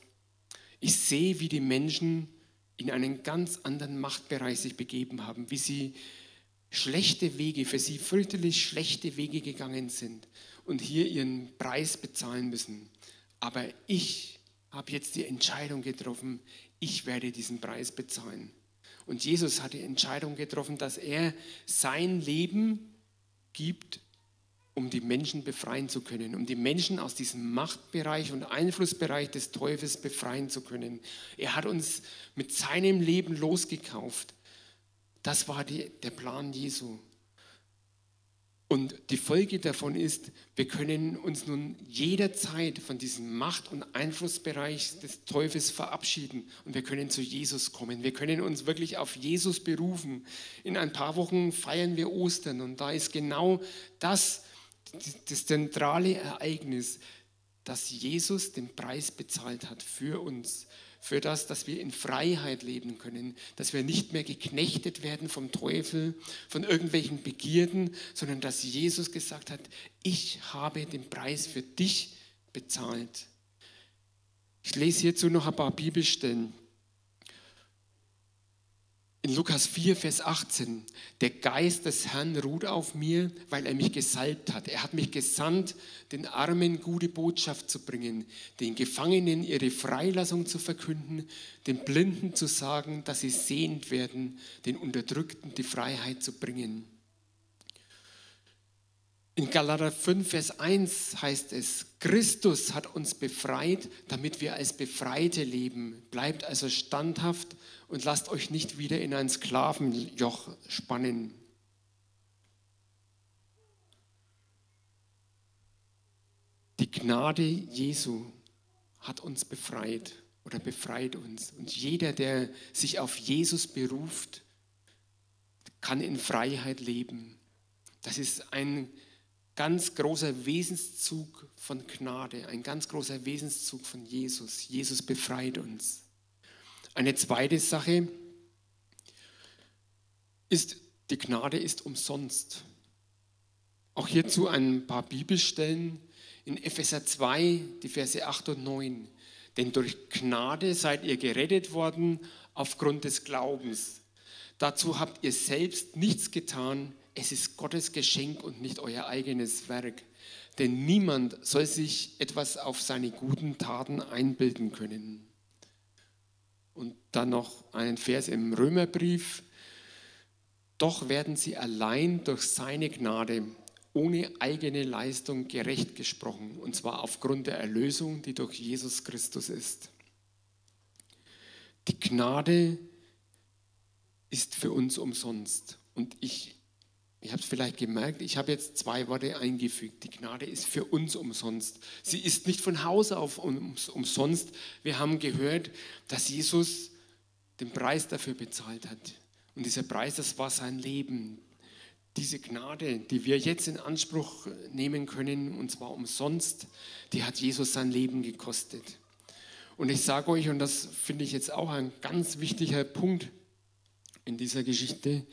ich 0.80 0.96
sehe, 0.96 1.40
wie 1.40 1.48
die 1.48 1.60
Menschen 1.60 2.28
in 2.76 2.90
einen 2.90 3.22
ganz 3.22 3.60
anderen 3.62 3.98
Machtbereich 3.98 4.60
sich 4.60 4.76
begeben 4.76 5.26
haben, 5.26 5.50
wie 5.50 5.56
sie 5.56 5.94
schlechte 6.74 7.38
Wege, 7.38 7.64
für 7.64 7.78
sie 7.78 7.98
fürchterlich 7.98 8.64
schlechte 8.64 9.16
Wege 9.16 9.40
gegangen 9.40 9.88
sind 9.88 10.28
und 10.64 10.80
hier 10.80 11.06
ihren 11.06 11.48
Preis 11.58 11.96
bezahlen 11.96 12.50
müssen. 12.50 12.88
Aber 13.40 13.64
ich 13.86 14.38
habe 14.70 14.92
jetzt 14.92 15.14
die 15.14 15.24
Entscheidung 15.24 15.82
getroffen, 15.82 16.40
ich 16.80 17.06
werde 17.06 17.32
diesen 17.32 17.60
Preis 17.60 17.92
bezahlen. 17.92 18.50
Und 19.06 19.24
Jesus 19.24 19.62
hat 19.62 19.74
die 19.74 19.82
Entscheidung 19.82 20.34
getroffen, 20.34 20.78
dass 20.78 20.96
er 20.96 21.34
sein 21.66 22.20
Leben 22.20 22.94
gibt 23.52 24.00
um 24.74 24.90
die 24.90 25.00
Menschen 25.00 25.44
befreien 25.44 25.88
zu 25.88 26.00
können, 26.00 26.34
um 26.34 26.46
die 26.46 26.56
Menschen 26.56 26.98
aus 26.98 27.14
diesem 27.14 27.52
Machtbereich 27.52 28.32
und 28.32 28.42
Einflussbereich 28.42 29.30
des 29.30 29.52
Teufels 29.52 30.00
befreien 30.00 30.50
zu 30.50 30.62
können. 30.62 31.00
Er 31.36 31.54
hat 31.54 31.64
uns 31.64 32.02
mit 32.34 32.52
seinem 32.52 33.00
Leben 33.00 33.36
losgekauft. 33.36 34.34
Das 35.24 35.48
war 35.48 35.64
die, 35.64 35.90
der 36.02 36.10
Plan 36.10 36.52
Jesu. 36.52 36.98
Und 38.68 38.94
die 39.10 39.16
Folge 39.16 39.58
davon 39.58 39.94
ist, 39.94 40.32
wir 40.54 40.68
können 40.68 41.16
uns 41.16 41.46
nun 41.46 41.76
jederzeit 41.86 42.78
von 42.78 42.98
diesem 42.98 43.36
Macht- 43.36 43.72
und 43.72 43.82
Einflussbereich 43.94 45.00
des 45.00 45.24
Teufels 45.24 45.70
verabschieden 45.70 46.50
und 46.64 46.74
wir 46.74 46.82
können 46.82 47.08
zu 47.08 47.22
Jesus 47.22 47.72
kommen. 47.72 48.02
Wir 48.02 48.12
können 48.12 48.42
uns 48.42 48.66
wirklich 48.66 48.98
auf 48.98 49.16
Jesus 49.16 49.60
berufen. 49.60 50.26
In 50.62 50.76
ein 50.76 50.92
paar 50.92 51.16
Wochen 51.16 51.52
feiern 51.52 51.96
wir 51.96 52.10
Ostern 52.10 52.60
und 52.60 52.80
da 52.80 52.90
ist 52.90 53.12
genau 53.12 53.62
das, 54.00 54.42
das 55.28 55.46
zentrale 55.46 56.16
Ereignis, 56.16 56.98
dass 57.64 57.90
Jesus 57.90 58.52
den 58.52 58.74
Preis 58.74 59.10
bezahlt 59.10 59.70
hat 59.70 59.82
für 59.82 60.20
uns, 60.20 60.66
für 61.04 61.20
das, 61.20 61.46
dass 61.46 61.66
wir 61.66 61.78
in 61.80 61.90
Freiheit 61.90 62.62
leben 62.62 62.96
können, 62.96 63.36
dass 63.56 63.74
wir 63.74 63.84
nicht 63.84 64.14
mehr 64.14 64.24
geknechtet 64.24 65.02
werden 65.02 65.28
vom 65.28 65.52
Teufel, 65.52 66.14
von 66.48 66.64
irgendwelchen 66.64 67.22
Begierden, 67.22 67.94
sondern 68.14 68.40
dass 68.40 68.62
Jesus 68.62 69.12
gesagt 69.12 69.50
hat, 69.50 69.60
ich 70.02 70.38
habe 70.54 70.86
den 70.86 71.10
Preis 71.10 71.46
für 71.46 71.60
dich 71.60 72.14
bezahlt. 72.54 73.26
Ich 74.62 74.76
lese 74.76 75.02
hierzu 75.02 75.28
noch 75.28 75.46
ein 75.46 75.54
paar 75.54 75.76
Bibelstellen. 75.76 76.54
In 79.24 79.34
Lukas 79.34 79.66
4, 79.66 79.96
Vers 79.96 80.20
18, 80.20 80.84
der 81.22 81.30
Geist 81.30 81.86
des 81.86 82.08
Herrn 82.08 82.36
ruht 82.36 82.66
auf 82.66 82.94
mir, 82.94 83.30
weil 83.48 83.64
er 83.64 83.72
mich 83.72 83.90
gesalbt 83.90 84.52
hat. 84.52 84.68
Er 84.68 84.82
hat 84.82 84.92
mich 84.92 85.12
gesandt, 85.12 85.76
den 86.12 86.26
Armen 86.26 86.82
gute 86.82 87.08
Botschaft 87.08 87.70
zu 87.70 87.78
bringen, 87.78 88.26
den 88.60 88.74
Gefangenen 88.74 89.42
ihre 89.42 89.70
Freilassung 89.70 90.44
zu 90.44 90.58
verkünden, 90.58 91.26
den 91.66 91.86
Blinden 91.86 92.34
zu 92.34 92.46
sagen, 92.46 93.02
dass 93.06 93.20
sie 93.20 93.30
sehend 93.30 93.90
werden, 93.90 94.38
den 94.66 94.76
Unterdrückten 94.76 95.54
die 95.54 95.62
Freiheit 95.62 96.22
zu 96.22 96.32
bringen. 96.32 96.84
In 99.36 99.48
Galater 99.48 99.90
5, 99.90 100.28
Vers 100.28 100.60
1 100.60 101.22
heißt 101.22 101.54
es, 101.54 101.86
Christus 101.98 102.74
hat 102.74 102.94
uns 102.94 103.14
befreit, 103.14 103.88
damit 104.06 104.42
wir 104.42 104.52
als 104.54 104.74
Befreite 104.74 105.44
leben. 105.44 106.02
Bleibt 106.10 106.44
also 106.44 106.68
standhaft 106.68 107.56
und 107.94 108.04
lasst 108.04 108.28
euch 108.28 108.50
nicht 108.50 108.76
wieder 108.76 109.00
in 109.00 109.14
ein 109.14 109.28
Sklavenjoch 109.28 110.48
spannen. 110.66 111.32
Die 116.80 116.90
Gnade 116.90 117.44
Jesu 117.44 118.26
hat 118.98 119.20
uns 119.20 119.44
befreit 119.44 120.12
oder 120.44 120.58
befreit 120.58 121.14
uns. 121.14 121.52
Und 121.56 121.70
jeder, 121.76 122.12
der 122.12 122.48
sich 122.72 122.98
auf 122.98 123.16
Jesus 123.16 123.68
beruft, 123.68 124.42
kann 125.80 126.00
in 126.00 126.18
Freiheit 126.18 126.80
leben. 126.80 127.38
Das 128.02 128.18
ist 128.18 128.52
ein 128.52 128.88
ganz 129.54 129.94
großer 129.94 130.44
Wesenszug 130.46 131.48
von 131.54 131.86
Gnade, 131.86 132.48
ein 132.48 132.64
ganz 132.64 132.88
großer 132.88 133.24
Wesenszug 133.24 133.86
von 133.86 134.04
Jesus. 134.04 134.68
Jesus 134.68 135.00
befreit 135.00 135.58
uns. 135.58 136.03
Eine 136.94 137.16
zweite 137.16 137.58
Sache 137.58 138.08
ist, 140.48 140.76
die 141.10 141.18
Gnade 141.18 141.58
ist 141.58 141.84
umsonst. 141.84 142.64
Auch 143.94 144.06
hierzu 144.06 144.46
ein 144.46 144.86
paar 144.86 145.02
Bibelstellen 145.02 146.00
in 146.44 146.56
Epheser 146.62 147.04
2, 147.04 147.60
die 147.82 147.88
Verse 147.88 148.24
8 148.24 148.50
und 148.50 148.64
9. 148.64 149.08
Denn 149.56 149.72
durch 149.72 150.08
Gnade 150.08 150.74
seid 150.74 151.04
ihr 151.04 151.16
gerettet 151.16 151.72
worden 151.72 152.20
aufgrund 152.54 153.04
des 153.04 153.24
Glaubens. 153.24 154.02
Dazu 154.58 155.00
habt 155.00 155.24
ihr 155.24 155.32
selbst 155.32 155.96
nichts 155.96 156.30
getan, 156.30 156.94
es 157.16 157.32
ist 157.32 157.56
Gottes 157.56 157.92
Geschenk 157.92 158.42
und 158.42 158.60
nicht 158.60 158.78
euer 158.78 159.06
eigenes 159.06 159.68
Werk. 159.68 160.02
Denn 160.58 160.84
niemand 160.84 161.44
soll 161.44 161.66
sich 161.66 162.12
etwas 162.18 162.56
auf 162.56 162.80
seine 162.80 163.10
guten 163.10 163.58
Taten 163.58 164.00
einbilden 164.00 164.70
können. 164.70 165.26
Und 166.74 166.96
dann 167.12 167.30
noch 167.30 167.72
einen 167.72 167.96
Vers 167.96 168.28
im 168.28 168.52
Römerbrief. 168.52 169.42
Doch 170.78 171.08
werden 171.08 171.36
sie 171.36 171.56
allein 171.56 172.24
durch 172.24 172.42
seine 172.42 172.90
Gnade 172.90 173.44
ohne 173.92 174.32
eigene 174.40 174.82
Leistung 174.82 175.46
gerecht 175.46 175.94
gesprochen, 175.94 176.58
und 176.58 176.74
zwar 176.74 177.02
aufgrund 177.02 177.46
der 177.46 177.58
Erlösung, 177.58 178.22
die 178.22 178.34
durch 178.34 178.58
Jesus 178.58 179.04
Christus 179.04 179.48
ist. 179.48 179.90
Die 181.86 181.98
Gnade 181.98 182.76
ist 184.30 184.56
für 184.56 184.72
uns 184.72 184.98
umsonst. 184.98 185.78
Und 185.94 186.16
ich 186.20 186.56
ich 187.24 187.32
habe 187.32 187.40
es 187.40 187.48
vielleicht 187.48 187.78
gemerkt, 187.78 188.20
ich 188.20 188.36
habe 188.36 188.52
jetzt 188.52 188.76
zwei 188.76 189.08
Worte 189.08 189.38
eingefügt. 189.38 190.04
Die 190.04 190.10
Gnade 190.10 190.44
ist 190.44 190.66
für 190.66 190.84
uns 190.84 191.16
umsonst. 191.16 191.80
Sie 192.02 192.18
ist 192.18 192.46
nicht 192.46 192.60
von 192.60 192.84
Hause 192.84 193.16
auf 193.16 193.38
umsonst. 193.38 194.50
Wir 194.82 194.98
haben 194.98 195.18
gehört, 195.18 195.70
dass 196.06 196.28
Jesus 196.28 196.90
den 197.60 197.70
Preis 197.70 198.08
dafür 198.08 198.34
bezahlt 198.34 198.90
hat. 198.90 199.14
Und 199.56 199.64
dieser 199.64 199.84
Preis, 199.84 200.16
das 200.16 200.36
war 200.36 200.50
sein 200.50 200.78
Leben. 200.78 201.38
Diese 202.18 202.38
Gnade, 202.38 202.98
die 202.98 203.24
wir 203.24 203.38
jetzt 203.38 203.68
in 203.68 203.78
Anspruch 203.78 204.46
nehmen 204.72 205.06
können, 205.06 205.56
und 205.56 205.70
zwar 205.70 205.92
umsonst, 205.92 206.66
die 207.14 207.22
hat 207.22 207.40
Jesus 207.40 207.72
sein 207.72 207.90
Leben 207.90 208.22
gekostet. 208.22 208.98
Und 209.78 209.88
ich 209.88 210.02
sage 210.02 210.30
euch, 210.30 210.50
und 210.50 210.58
das 210.58 210.86
finde 211.02 211.24
ich 211.24 211.32
jetzt 211.32 211.50
auch 211.50 211.70
ein 211.70 211.90
ganz 212.02 212.38
wichtiger 212.38 212.84
Punkt 212.84 213.30
in 214.26 214.36
dieser 214.36 214.62
Geschichte, 214.62 215.24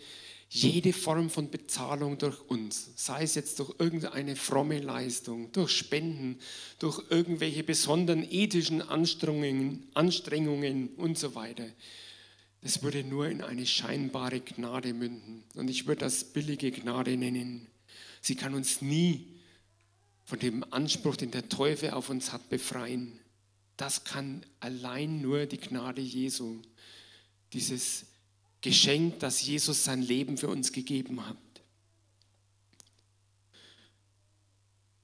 jede 0.54 0.92
Form 0.92 1.30
von 1.30 1.50
Bezahlung 1.50 2.18
durch 2.18 2.42
uns, 2.50 2.90
sei 2.98 3.24
es 3.24 3.36
jetzt 3.36 3.58
durch 3.60 3.74
irgendeine 3.80 4.36
fromme 4.36 4.82
Leistung, 4.82 5.50
durch 5.54 5.72
Spenden, 5.72 6.40
durch 6.78 7.02
irgendwelche 7.10 7.64
besonderen 7.64 8.30
ethischen 8.30 8.82
Anstrengungen, 8.82 9.88
Anstrengungen 9.94 10.90
und 10.96 11.18
so 11.18 11.36
weiter, 11.36 11.66
das 12.62 12.84
würde 12.84 13.06
nur 13.06 13.30
in 13.30 13.42
eine 13.42 13.66
scheinbare 13.66 14.42
Gnade 14.42 14.94
münden. 14.94 15.44
Und 15.56 15.70
ich 15.70 15.88
würde 15.88 16.02
das 16.02 16.26
billige 16.26 16.72
Gnade 16.72 17.16
nennen. 17.16 17.68
Sie 18.22 18.36
kann 18.36 18.54
uns 18.54 18.82
nie 18.82 19.26
von 20.26 20.38
dem 20.38 20.66
Anspruch, 20.72 21.16
den 21.16 21.32
der 21.32 21.48
Teufel 21.48 21.92
auf 21.92 22.10
uns 22.10 22.34
hat, 22.34 22.50
befreien. 22.50 23.18
Das 23.78 24.04
kann 24.04 24.46
allein 24.60 25.22
nur 25.22 25.46
die 25.46 25.58
Gnade 25.58 26.02
Jesu. 26.02 26.58
Dieses 27.54 28.06
Geschenk, 28.62 29.20
dass 29.20 29.42
Jesus 29.42 29.84
sein 29.84 30.02
Leben 30.02 30.38
für 30.38 30.48
uns 30.48 30.72
gegeben 30.72 31.28
hat. 31.28 31.38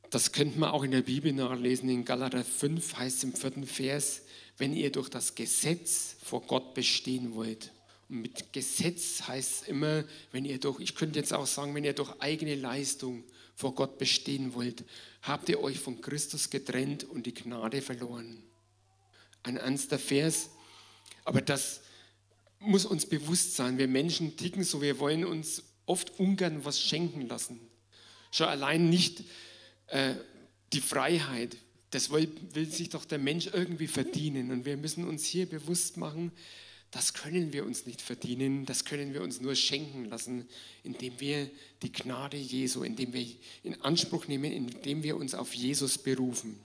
Das 0.10 0.32
könnte 0.32 0.60
man 0.60 0.70
auch 0.70 0.84
in 0.84 0.92
der 0.92 1.02
Bibel 1.02 1.34
nachlesen. 1.34 1.90
In 1.90 2.06
Galater 2.06 2.44
5 2.44 2.96
heißt 2.96 3.18
es 3.18 3.24
im 3.24 3.34
vierten 3.34 3.66
Vers, 3.66 4.22
wenn 4.58 4.74
ihr 4.74 4.92
durch 4.92 5.10
das 5.10 5.36
Gesetz 5.36 6.16
vor 6.24 6.42
Gott 6.44 6.74
bestehen 6.74 7.36
wollt. 7.36 7.72
Und 8.08 8.22
mit 8.22 8.54
Gesetz 8.54 9.24
heißt 9.28 9.64
es 9.64 9.68
immer, 9.68 10.06
wenn 10.32 10.46
ihr 10.46 10.60
durch, 10.60 10.80
ich 10.80 10.96
könnte 10.96 11.20
jetzt 11.20 11.34
auch 11.34 11.46
sagen, 11.46 11.76
wenn 11.76 11.84
ihr 11.84 11.94
durch 11.94 12.14
eigene 12.20 12.56
Leistung 12.56 13.24
vor 13.54 13.76
Gott 13.76 13.98
bestehen 13.98 14.54
wollt, 14.54 14.86
habt 15.24 15.50
ihr 15.50 15.60
euch 15.60 15.80
von 15.80 16.00
Christus 16.00 16.50
getrennt 16.50 17.04
und 17.04 17.26
die 17.26 17.34
Gnade 17.34 17.82
verloren. 17.82 18.44
Ein 19.44 19.58
ernster 19.58 20.00
Vers, 20.00 20.50
Aber 21.26 21.42
das 21.42 21.82
muss 22.60 22.86
uns 22.86 23.06
bewusst 23.06 23.56
sein. 23.56 23.78
Wir 23.78 23.88
Menschen 23.88 24.38
ticken 24.38 24.64
so, 24.64 24.82
wir 24.82 25.00
wollen 25.00 25.26
uns 25.26 25.64
oft 25.86 26.20
ungern 26.20 26.66
was 26.66 26.82
schenken 26.82 27.28
lassen. 27.28 27.60
Schon 28.32 28.48
allein 28.48 28.90
nicht 28.90 29.24
äh, 29.88 30.16
die 30.74 30.82
Freiheit. 30.82 31.58
Das 31.92 32.10
will, 32.10 32.30
will 32.54 32.70
sich 32.70 32.90
doch 32.90 33.06
der 33.06 33.20
Mensch 33.20 33.48
irgendwie 33.54 33.88
verdienen. 33.88 34.52
Und 34.52 34.66
wir 34.66 34.76
müssen 34.78 35.08
uns 35.08 35.26
hier 35.26 35.46
bewusst 35.46 35.98
machen, 35.98 36.32
das 36.92 37.14
können 37.14 37.52
wir 37.52 37.66
uns 37.66 37.86
nicht 37.86 38.02
verdienen, 38.02 38.66
das 38.66 38.86
können 38.86 39.14
wir 39.14 39.22
uns 39.22 39.42
nur 39.42 39.56
schenken 39.56 40.06
lassen, 40.06 40.48
indem 40.84 41.20
wir 41.20 41.50
die 41.82 41.92
Gnade 41.92 42.38
Jesu, 42.38 42.84
indem 42.84 43.14
wir 43.14 43.26
in 43.64 43.82
Anspruch 43.82 44.28
nehmen, 44.28 44.52
indem 44.52 45.04
wir 45.04 45.18
uns 45.18 45.36
auf 45.36 45.54
Jesus 45.54 45.98
berufen. 45.98 46.58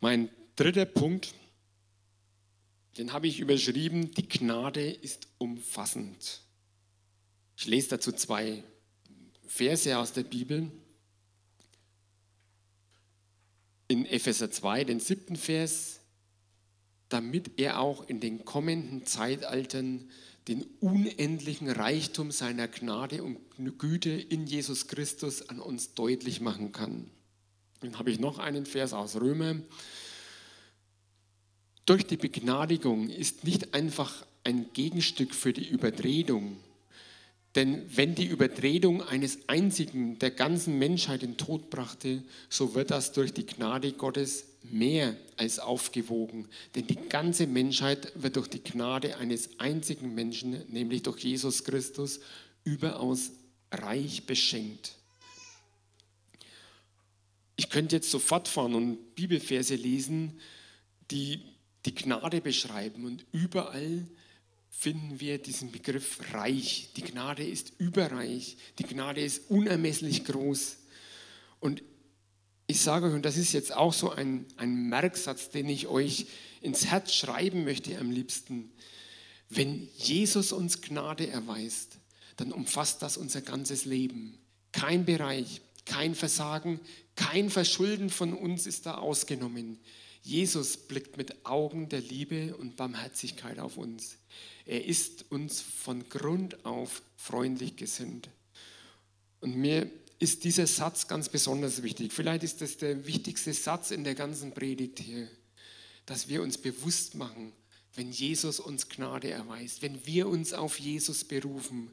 Mein 0.00 0.28
dritter 0.56 0.86
Punkt, 0.86 1.34
den 3.00 3.14
habe 3.14 3.28
ich 3.28 3.40
überschrieben, 3.40 4.10
die 4.10 4.28
Gnade 4.28 4.90
ist 4.90 5.26
umfassend. 5.38 6.42
Ich 7.56 7.66
lese 7.66 7.88
dazu 7.88 8.12
zwei 8.12 8.62
Verse 9.46 9.96
aus 9.96 10.12
der 10.12 10.24
Bibel. 10.24 10.70
In 13.88 14.04
Epheser 14.04 14.50
2, 14.50 14.84
den 14.84 15.00
siebten 15.00 15.36
Vers, 15.36 16.00
damit 17.08 17.58
er 17.58 17.80
auch 17.80 18.06
in 18.06 18.20
den 18.20 18.44
kommenden 18.44 19.06
Zeitaltern 19.06 20.10
den 20.46 20.64
unendlichen 20.80 21.70
Reichtum 21.70 22.30
seiner 22.30 22.68
Gnade 22.68 23.24
und 23.24 23.38
Güte 23.78 24.10
in 24.10 24.46
Jesus 24.46 24.88
Christus 24.88 25.48
an 25.48 25.58
uns 25.58 25.94
deutlich 25.94 26.42
machen 26.42 26.72
kann. 26.72 27.10
Dann 27.80 27.98
habe 27.98 28.10
ich 28.10 28.18
noch 28.18 28.38
einen 28.38 28.66
Vers 28.66 28.92
aus 28.92 29.16
Römer. 29.16 29.56
Durch 31.90 32.06
die 32.06 32.16
Begnadigung 32.16 33.10
ist 33.10 33.42
nicht 33.42 33.74
einfach 33.74 34.24
ein 34.44 34.72
Gegenstück 34.74 35.34
für 35.34 35.52
die 35.52 35.66
Übertretung, 35.66 36.56
denn 37.56 37.84
wenn 37.96 38.14
die 38.14 38.26
Übertretung 38.26 39.02
eines 39.02 39.48
einzigen 39.48 40.16
der 40.20 40.30
ganzen 40.30 40.78
Menschheit 40.78 41.22
den 41.22 41.36
Tod 41.36 41.68
brachte, 41.68 42.22
so 42.48 42.76
wird 42.76 42.92
das 42.92 43.10
durch 43.10 43.32
die 43.32 43.44
Gnade 43.44 43.90
Gottes 43.90 44.44
mehr 44.62 45.16
als 45.36 45.58
aufgewogen. 45.58 46.46
Denn 46.76 46.86
die 46.86 47.08
ganze 47.08 47.48
Menschheit 47.48 48.12
wird 48.14 48.36
durch 48.36 48.46
die 48.46 48.62
Gnade 48.62 49.16
eines 49.16 49.58
einzigen 49.58 50.14
Menschen, 50.14 50.62
nämlich 50.68 51.02
durch 51.02 51.24
Jesus 51.24 51.64
Christus, 51.64 52.20
überaus 52.62 53.32
reich 53.72 54.26
beschenkt. 54.26 54.94
Ich 57.56 57.68
könnte 57.68 57.96
jetzt 57.96 58.12
so 58.12 58.20
fortfahren 58.20 58.76
und 58.76 59.16
Bibelverse 59.16 59.74
lesen, 59.74 60.38
die 61.10 61.49
die 61.86 61.94
Gnade 61.94 62.40
beschreiben 62.40 63.04
und 63.04 63.24
überall 63.32 64.06
finden 64.70 65.20
wir 65.20 65.38
diesen 65.38 65.72
Begriff 65.72 66.32
reich. 66.32 66.90
Die 66.96 67.02
Gnade 67.02 67.46
ist 67.46 67.72
überreich. 67.78 68.56
Die 68.78 68.84
Gnade 68.84 69.20
ist 69.20 69.50
unermesslich 69.50 70.24
groß. 70.24 70.76
Und 71.58 71.82
ich 72.66 72.80
sage 72.80 73.06
euch, 73.06 73.14
und 73.14 73.24
das 73.24 73.36
ist 73.36 73.52
jetzt 73.52 73.74
auch 73.74 73.92
so 73.92 74.10
ein, 74.10 74.46
ein 74.56 74.88
Merksatz, 74.88 75.50
den 75.50 75.68
ich 75.68 75.88
euch 75.88 76.26
ins 76.60 76.86
Herz 76.86 77.12
schreiben 77.14 77.64
möchte 77.64 77.98
am 77.98 78.10
liebsten. 78.10 78.70
Wenn 79.48 79.88
Jesus 79.96 80.52
uns 80.52 80.80
Gnade 80.80 81.28
erweist, 81.28 81.98
dann 82.36 82.52
umfasst 82.52 83.02
das 83.02 83.16
unser 83.16 83.40
ganzes 83.40 83.84
Leben. 83.84 84.38
Kein 84.72 85.04
Bereich, 85.04 85.60
kein 85.84 86.14
Versagen, 86.14 86.80
kein 87.16 87.50
Verschulden 87.50 88.08
von 88.08 88.32
uns 88.32 88.66
ist 88.66 88.86
da 88.86 88.94
ausgenommen. 88.94 89.78
Jesus 90.22 90.76
blickt 90.76 91.16
mit 91.16 91.46
Augen 91.46 91.88
der 91.88 92.00
Liebe 92.00 92.56
und 92.56 92.76
Barmherzigkeit 92.76 93.58
auf 93.58 93.76
uns. 93.76 94.18
Er 94.66 94.84
ist 94.84 95.30
uns 95.30 95.60
von 95.60 96.08
Grund 96.08 96.64
auf 96.64 97.02
freundlich 97.16 97.76
gesinnt. 97.76 98.28
Und 99.40 99.56
mir 99.56 99.90
ist 100.18 100.44
dieser 100.44 100.66
Satz 100.66 101.08
ganz 101.08 101.30
besonders 101.30 101.82
wichtig. 101.82 102.12
Vielleicht 102.12 102.42
ist 102.42 102.60
das 102.60 102.76
der 102.76 103.06
wichtigste 103.06 103.54
Satz 103.54 103.90
in 103.90 104.04
der 104.04 104.14
ganzen 104.14 104.52
Predigt 104.52 104.98
hier, 104.98 105.28
dass 106.04 106.28
wir 106.28 106.42
uns 106.42 106.58
bewusst 106.58 107.14
machen, 107.14 107.52
wenn 107.94 108.12
Jesus 108.12 108.60
uns 108.60 108.88
Gnade 108.88 109.30
erweist, 109.30 109.82
wenn 109.82 110.06
wir 110.06 110.28
uns 110.28 110.52
auf 110.52 110.78
Jesus 110.78 111.24
berufen, 111.24 111.90